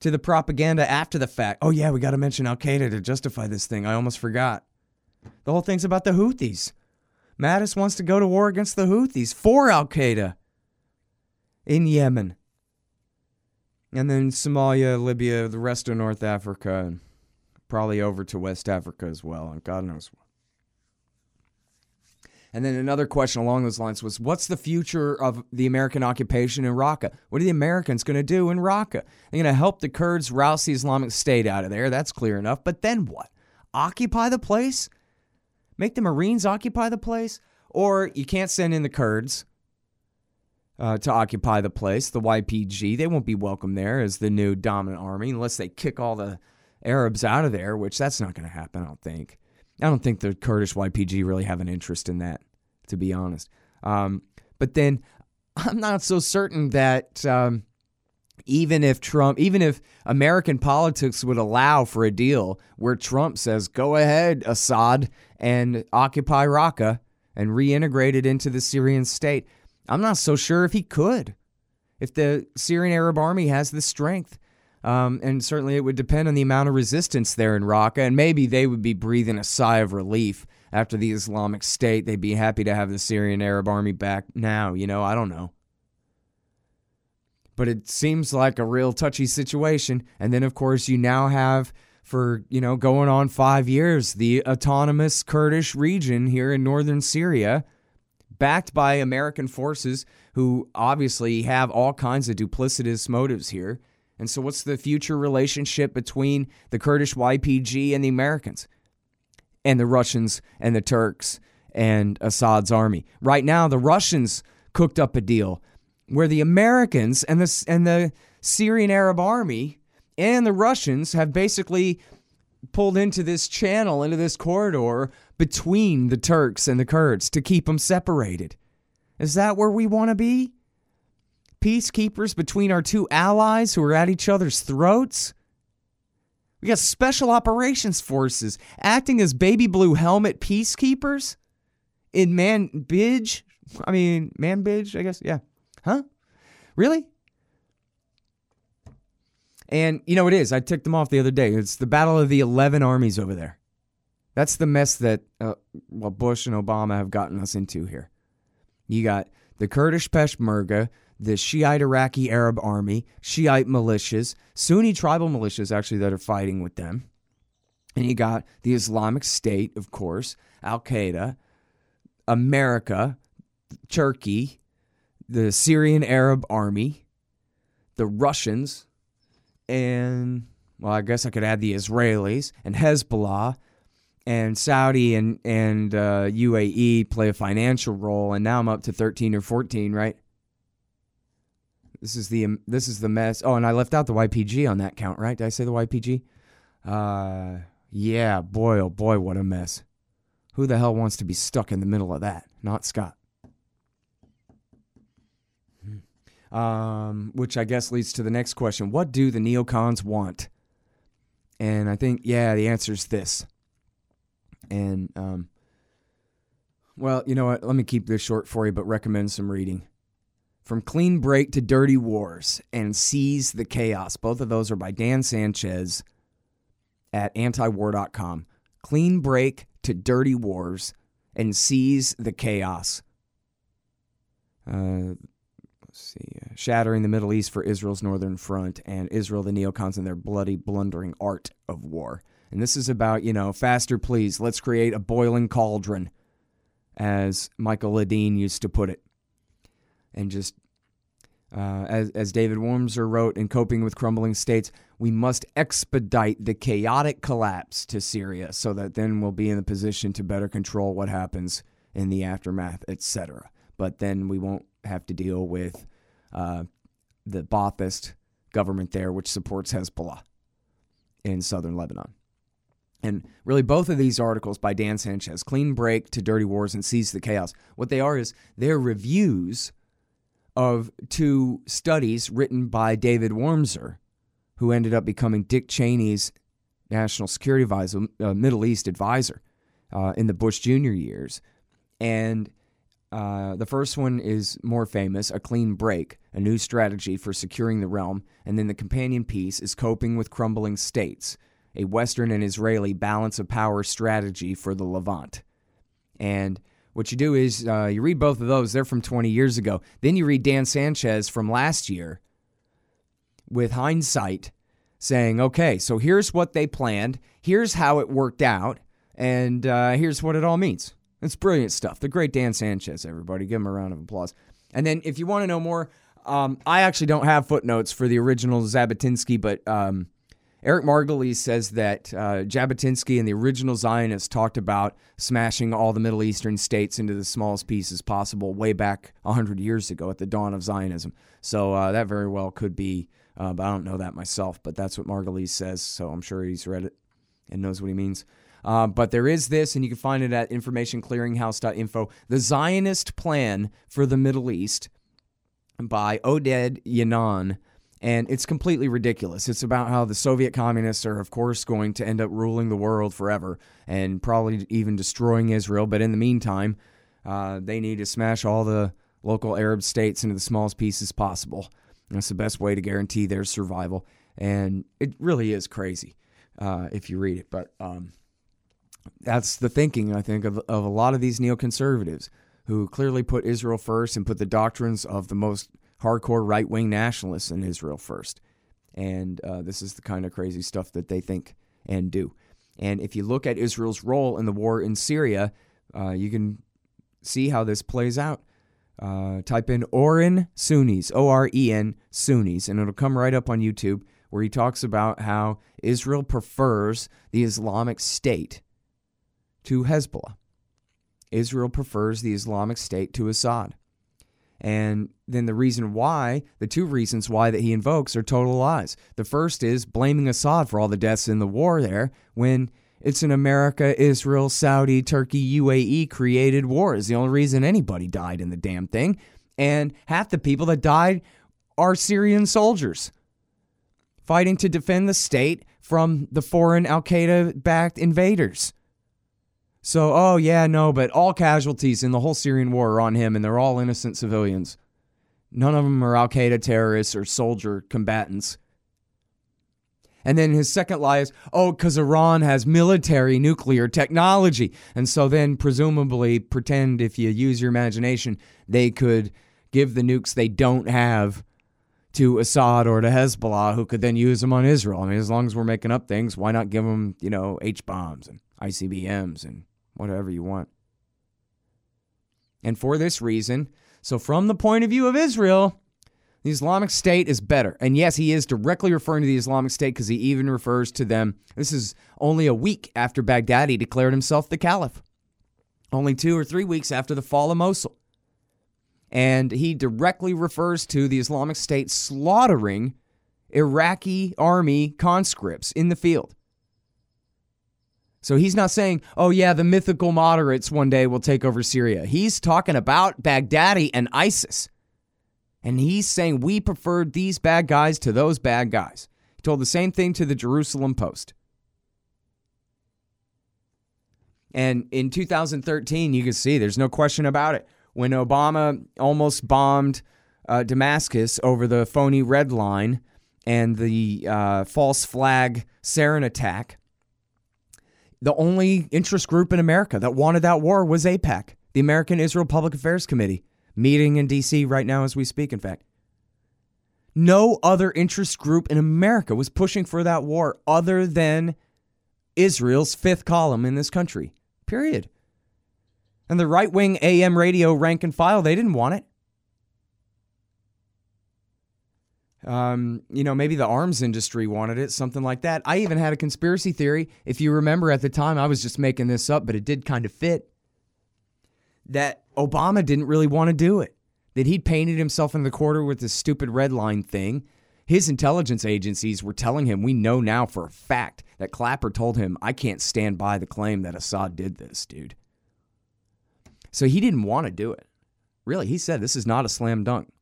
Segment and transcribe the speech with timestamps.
[0.00, 1.58] to the propaganda after the fact.
[1.62, 3.86] Oh yeah, we got to mention Al Qaeda to justify this thing.
[3.86, 4.64] I almost forgot.
[5.44, 6.72] The whole thing's about the Houthis.
[7.40, 10.36] Mattis wants to go to war against the Houthis for Al Qaeda
[11.66, 12.34] in Yemen.
[13.92, 17.00] And then Somalia, Libya, the rest of North Africa, and
[17.68, 20.27] probably over to West Africa as well, and God knows what.
[22.52, 26.64] And then another question along those lines was what's the future of the American occupation
[26.64, 27.12] in Raqqa?
[27.28, 28.92] What are the Americans going to do in Raqqa?
[28.92, 31.90] They're going to help the Kurds rouse the Islamic State out of there.
[31.90, 32.64] That's clear enough.
[32.64, 33.30] But then what?
[33.74, 34.88] Occupy the place?
[35.76, 37.40] Make the Marines occupy the place?
[37.70, 39.44] Or you can't send in the Kurds
[40.78, 42.96] uh, to occupy the place, the YPG.
[42.96, 46.38] They won't be welcome there as the new dominant army unless they kick all the
[46.84, 49.38] Arabs out of there, which that's not going to happen, I don't think.
[49.80, 52.40] I don't think the Kurdish YPG really have an interest in that,
[52.88, 53.48] to be honest.
[53.82, 54.22] Um,
[54.58, 55.02] but then
[55.56, 57.62] I'm not so certain that um,
[58.44, 63.68] even if Trump, even if American politics would allow for a deal where Trump says,
[63.68, 67.00] go ahead, Assad, and occupy Raqqa
[67.36, 69.46] and reintegrate it into the Syrian state,
[69.88, 71.34] I'm not so sure if he could.
[72.00, 74.38] If the Syrian Arab army has the strength
[74.84, 78.06] um, and certainly it would depend on the amount of resistance there in Raqqa.
[78.06, 82.06] And maybe they would be breathing a sigh of relief after the Islamic State.
[82.06, 84.74] They'd be happy to have the Syrian Arab army back now.
[84.74, 85.52] You know, I don't know.
[87.56, 90.04] But it seems like a real touchy situation.
[90.20, 91.72] And then, of course, you now have,
[92.04, 97.64] for, you know, going on five years, the autonomous Kurdish region here in northern Syria,
[98.38, 103.80] backed by American forces who obviously have all kinds of duplicitous motives here
[104.18, 108.66] and so, what's the future relationship between the Kurdish YPG and the Americans,
[109.64, 111.40] and the Russians and the Turks
[111.72, 113.04] and Assad's army?
[113.20, 115.62] Right now, the Russians cooked up a deal
[116.08, 119.78] where the Americans and the and the Syrian Arab army
[120.16, 122.00] and the Russians have basically
[122.72, 127.66] pulled into this channel, into this corridor between the Turks and the Kurds to keep
[127.66, 128.56] them separated.
[129.18, 130.52] Is that where we want to be?
[131.60, 135.34] Peacekeepers between our two allies who are at each other's throats.
[136.60, 141.36] We got special operations forces acting as baby blue helmet peacekeepers
[142.12, 143.42] in Manbij.
[143.84, 145.20] I mean, Manbij, I guess.
[145.24, 145.38] Yeah.
[145.84, 146.02] Huh?
[146.74, 147.06] Really?
[149.68, 150.52] And you know it is.
[150.52, 151.52] I ticked them off the other day.
[151.52, 153.58] It's the battle of the 11 armies over there.
[154.34, 155.54] That's the mess that uh,
[155.90, 158.10] well Bush and Obama have gotten us into here.
[158.86, 160.88] You got the Kurdish Peshmerga,
[161.20, 166.76] the Shiite Iraqi Arab Army, Shiite militias, Sunni tribal militias actually that are fighting with
[166.76, 167.08] them.
[167.96, 171.36] And you got the Islamic State, of course, Al Qaeda,
[172.28, 173.18] America,
[173.88, 174.60] Turkey,
[175.28, 177.06] the Syrian Arab Army,
[177.96, 178.86] the Russians,
[179.68, 180.46] and,
[180.78, 183.56] well, I guess I could add the Israelis and Hezbollah.
[184.26, 188.34] And Saudi and, and uh, UAE play a financial role.
[188.34, 190.18] And now I'm up to 13 or 14, right?
[192.00, 193.42] This is the this is the mess.
[193.44, 195.36] Oh, and I left out the YPG on that count, right?
[195.36, 196.22] Did I say the YPG?
[196.84, 197.58] Uh,
[197.90, 199.82] yeah, boy, oh boy, what a mess.
[200.54, 202.48] Who the hell wants to be stuck in the middle of that?
[202.62, 203.14] Not Scott.
[205.84, 206.56] Hmm.
[206.56, 210.48] Um, which I guess leads to the next question: What do the neocons want?
[211.60, 213.44] And I think, yeah, the answer is this.
[214.70, 215.48] And um,
[216.96, 217.64] well, you know what?
[217.64, 219.82] Let me keep this short for you, but recommend some reading.
[220.68, 224.18] From Clean Break to Dirty Wars and Seize the Chaos.
[224.18, 226.04] Both of those are by Dan Sanchez
[227.10, 228.44] at antiwar.com.
[228.82, 230.92] Clean Break to Dirty Wars
[231.34, 233.00] and Seize the Chaos.
[234.70, 235.14] Uh,
[235.86, 236.36] let's see.
[236.44, 240.14] Uh, shattering the Middle East for Israel's Northern Front and Israel, the neocons, and their
[240.14, 242.22] bloody, blundering art of war.
[242.50, 244.38] And this is about, you know, faster, please.
[244.38, 246.10] Let's create a boiling cauldron,
[246.94, 249.00] as Michael Ledeen used to put it.
[250.14, 250.54] And just
[251.54, 256.54] uh, as, as David Wurmser wrote in Coping with Crumbling States, we must expedite the
[256.54, 260.94] chaotic collapse to Syria so that then we'll be in a position to better control
[260.94, 261.62] what happens
[261.94, 263.50] in the aftermath, etc.
[263.76, 265.86] But then we won't have to deal with
[266.32, 266.64] uh,
[267.24, 268.12] the Ba'athist
[268.52, 270.22] government there, which supports Hezbollah
[271.24, 272.14] in southern Lebanon.
[273.02, 276.84] And really, both of these articles by Dan Sanchez, Clean Break to Dirty Wars and
[276.84, 279.72] Seize the Chaos, what they are is they're reviews
[280.58, 283.98] of two studies written by David Wurmser,
[284.56, 286.32] who ended up becoming Dick Cheney's
[286.90, 289.40] national security advisor, uh, Middle East advisor
[289.92, 290.90] uh, in the Bush Jr.
[290.90, 291.40] years.
[292.00, 292.50] And
[293.12, 297.78] uh, the first one is more famous A Clean Break, a new strategy for securing
[297.78, 298.24] the realm.
[298.44, 301.38] And then the companion piece is Coping with Crumbling States,
[301.76, 305.44] a Western and Israeli balance of power strategy for the Levant.
[306.18, 306.58] And
[306.98, 309.80] what you do is uh, you read both of those, they're from 20 years ago.
[310.00, 312.20] Then you read Dan Sanchez from last year
[313.48, 314.50] with hindsight
[314.98, 318.80] saying, okay, so here's what they planned, here's how it worked out,
[319.14, 320.94] and uh, here's what it all means.
[321.22, 322.00] It's brilliant stuff.
[322.00, 323.46] The great Dan Sanchez, everybody.
[323.46, 324.34] Give him a round of applause.
[324.74, 325.90] And then if you want to know more,
[326.26, 330.08] um, I actually don't have footnotes for the original Jabotinsky, but um,
[330.68, 335.98] Eric Margolis says that uh, Jabotinsky and the original Zionists talked about smashing all the
[335.98, 340.26] Middle Eastern states into the smallest pieces possible way back 100 years ago at the
[340.26, 341.14] dawn of Zionism.
[341.40, 344.76] So uh, that very well could be, uh, but I don't know that myself, but
[344.76, 346.94] that's what Margolis says, so I'm sure he's read it
[347.48, 348.26] and knows what he means.
[348.62, 353.70] Uh, but there is this, and you can find it at informationclearinghouse.info the Zionist Plan
[353.88, 354.90] for the Middle East
[355.80, 357.56] by Oded Yinon
[358.00, 359.48] and it's completely ridiculous.
[359.48, 362.76] It's about how the Soviet communists are, of course, going to end up ruling the
[362.76, 365.86] world forever and probably even destroying Israel.
[365.86, 366.76] But in the meantime,
[367.24, 371.70] uh, they need to smash all the local Arab states into the smallest pieces possible.
[372.10, 374.06] That's the best way to guarantee their survival.
[374.36, 376.16] And it really is crazy
[376.58, 377.50] uh, if you read it.
[377.50, 378.12] But um,
[379.20, 382.28] that's the thinking, I think, of, of a lot of these neoconservatives
[382.66, 385.70] who clearly put Israel first and put the doctrines of the most
[386.02, 388.40] hardcore right wing nationalists in Israel first.
[388.94, 391.54] And uh, this is the kind of crazy stuff that they think
[391.86, 392.34] and do.
[392.78, 395.52] And if you look at Israel's role in the war in Syria,
[395.94, 396.62] uh, you can
[397.22, 398.42] see how this plays out.
[399.00, 403.48] Uh, type in Oren Sunnis, O R E N Sunnis, and it'll come right up
[403.48, 408.60] on YouTube where he talks about how Israel prefers the Islamic State
[409.64, 410.36] to Hezbollah.
[411.30, 413.74] Israel prefers the Islamic State to Assad.
[414.60, 418.96] And then the reason why, the two reasons why that he invokes are total lies.
[419.16, 423.22] The first is blaming Assad for all the deaths in the war there when it's
[423.22, 426.94] an America, Israel, Saudi, Turkey, UAE created war.
[426.94, 429.18] Is the only reason anybody died in the damn thing.
[429.56, 431.22] And half the people that died
[431.76, 433.12] are Syrian soldiers
[434.28, 438.74] fighting to defend the state from the foreign Al Qaeda backed invaders.
[439.80, 443.36] So, oh, yeah, no, but all casualties in the whole Syrian war are on him,
[443.36, 444.76] and they're all innocent civilians.
[445.50, 448.58] None of them are Al Qaeda terrorists or soldier combatants.
[450.24, 454.74] And then his second lie is, oh, because Iran has military nuclear technology.
[454.94, 458.36] And so then, presumably, pretend if you use your imagination,
[458.68, 459.32] they could
[459.70, 461.44] give the nukes they don't have
[462.14, 465.02] to Assad or to Hezbollah, who could then use them on Israel.
[465.02, 467.58] I mean, as long as we're making up things, why not give them, you know,
[467.62, 470.68] H bombs and ICBMs and whatever you want.
[472.62, 473.68] And for this reason,
[474.02, 475.80] so from the point of view of Israel,
[476.42, 477.76] the Islamic State is better.
[477.80, 481.04] And yes, he is directly referring to the Islamic State because he even refers to
[481.04, 481.36] them.
[481.56, 485.02] This is only a week after Baghdadi declared himself the caliph,
[485.92, 487.96] only two or three weeks after the fall of Mosul.
[489.10, 492.94] And he directly refers to the Islamic State slaughtering
[493.50, 496.34] Iraqi army conscripts in the field.
[498.20, 502.04] So he's not saying, oh, yeah, the mythical moderates one day will take over Syria.
[502.04, 504.68] He's talking about Baghdadi and ISIS.
[505.62, 509.08] And he's saying we preferred these bad guys to those bad guys.
[509.36, 511.34] He told the same thing to the Jerusalem Post.
[514.52, 517.68] And in 2013, you can see there's no question about it.
[517.92, 520.02] When Obama almost bombed
[520.48, 523.00] uh, Damascus over the phony red line
[523.46, 526.77] and the uh, false flag sarin attack,
[528.20, 532.44] the only interest group in America that wanted that war was AIPAC, the American Israel
[532.44, 533.44] Public Affairs Committee,
[533.76, 534.64] meeting in D.C.
[534.64, 535.84] right now as we speak, in fact.
[537.14, 541.54] No other interest group in America was pushing for that war other than
[542.36, 544.32] Israel's fifth column in this country.
[544.66, 545.08] Period.
[546.28, 549.04] And the right wing AM radio rank and file, they didn't want it.
[552.46, 555.62] Um, you know, maybe the arms industry wanted it, something like that.
[555.64, 557.08] I even had a conspiracy theory.
[557.24, 559.84] If you remember at the time, I was just making this up, but it did
[559.84, 560.48] kind of fit.
[561.88, 563.96] That Obama didn't really want to do it.
[564.34, 567.44] That he'd painted himself in the corner with this stupid red line thing.
[567.86, 572.18] His intelligence agencies were telling him, we know now for a fact that Clapper told
[572.18, 575.16] him, I can't stand by the claim that Assad did this, dude.
[576.70, 577.86] So he didn't want to do it.
[578.44, 580.12] Really, he said this is not a slam dunk.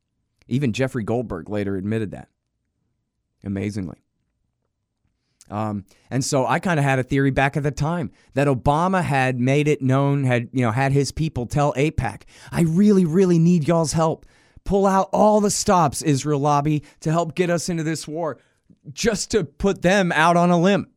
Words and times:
Even 0.47 0.73
Jeffrey 0.73 1.03
Goldberg 1.03 1.49
later 1.49 1.75
admitted 1.75 2.11
that. 2.11 2.29
Amazingly. 3.43 3.97
Um, 5.49 5.85
and 6.09 6.23
so 6.25 6.45
I 6.45 6.59
kind 6.59 6.79
of 6.79 6.83
had 6.83 6.99
a 6.99 7.03
theory 7.03 7.31
back 7.31 7.55
at 7.55 7.63
the 7.63 7.71
time 7.71 8.11
that 8.33 8.47
Obama 8.47 9.01
had 9.01 9.39
made 9.39 9.67
it 9.67 9.81
known, 9.81 10.25
had 10.25 10.49
you 10.51 10.61
know, 10.61 10.71
had 10.71 10.91
his 10.91 11.11
people 11.11 11.45
tell 11.45 11.73
AIPAC, 11.73 12.23
"I 12.51 12.61
really, 12.61 13.05
really 13.05 13.39
need 13.39 13.67
y'all's 13.67 13.93
help. 13.93 14.25
Pull 14.65 14.85
out 14.85 15.09
all 15.13 15.39
the 15.39 15.49
stops, 15.49 16.01
Israel 16.01 16.39
lobby, 16.39 16.83
to 16.99 17.11
help 17.11 17.35
get 17.35 17.49
us 17.49 17.69
into 17.69 17.83
this 17.83 18.07
war, 18.07 18.37
just 18.91 19.31
to 19.31 19.45
put 19.45 19.81
them 19.81 20.11
out 20.11 20.35
on 20.35 20.49
a 20.49 20.59
limb." 20.59 20.87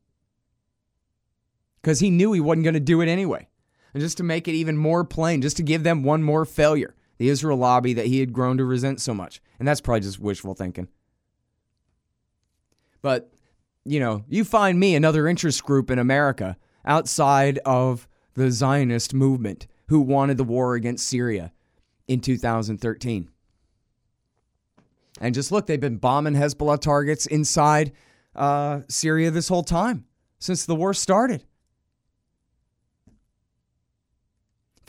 Because 1.80 2.01
he 2.01 2.11
knew 2.11 2.32
he 2.32 2.40
wasn't 2.40 2.64
going 2.64 2.74
to 2.74 2.80
do 2.80 3.01
it 3.01 3.09
anyway, 3.09 3.48
and 3.94 4.03
just 4.03 4.16
to 4.16 4.24
make 4.24 4.48
it 4.48 4.55
even 4.55 4.76
more 4.76 5.05
plain, 5.05 5.42
just 5.42 5.59
to 5.59 5.62
give 5.62 5.84
them 5.84 6.03
one 6.03 6.24
more 6.24 6.44
failure 6.44 6.96
the 7.21 7.29
Israel 7.29 7.59
lobby 7.59 7.93
that 7.93 8.07
he 8.07 8.18
had 8.21 8.33
grown 8.33 8.57
to 8.57 8.64
resent 8.64 8.99
so 8.99 9.12
much. 9.12 9.43
And 9.59 9.68
that's 9.68 9.83
probably 9.83 10.01
just 10.01 10.18
wishful 10.18 10.55
thinking. 10.55 10.89
But, 13.03 13.31
you 13.85 14.01
know, 14.01 14.25
you 14.27 14.43
find 14.43 14.81
me 14.81 14.95
another 14.95 15.29
interest 15.29 15.62
group 15.62 15.91
in 15.91 15.99
America 15.99 16.57
outside 16.83 17.59
of 17.66 18.09
the 18.37 18.51
Zionist 18.51 19.12
movement 19.12 19.66
who 19.89 20.01
wanted 20.01 20.39
the 20.39 20.45
war 20.45 20.75
against 20.75 21.07
Syria 21.07 21.53
in 22.09 22.21
2013. 22.21 23.29
And 25.21 25.35
just 25.35 25.53
look, 25.53 25.66
they've 25.66 25.79
been 25.79 25.99
bombing 25.99 26.33
Hezbollah 26.33 26.81
targets 26.81 27.27
inside 27.27 27.93
uh, 28.35 28.81
Syria 28.89 29.31
this 29.31 29.49
whole 29.49 29.62
time 29.62 30.07
since 30.39 30.64
the 30.64 30.75
war 30.75 30.95
started. 30.95 31.45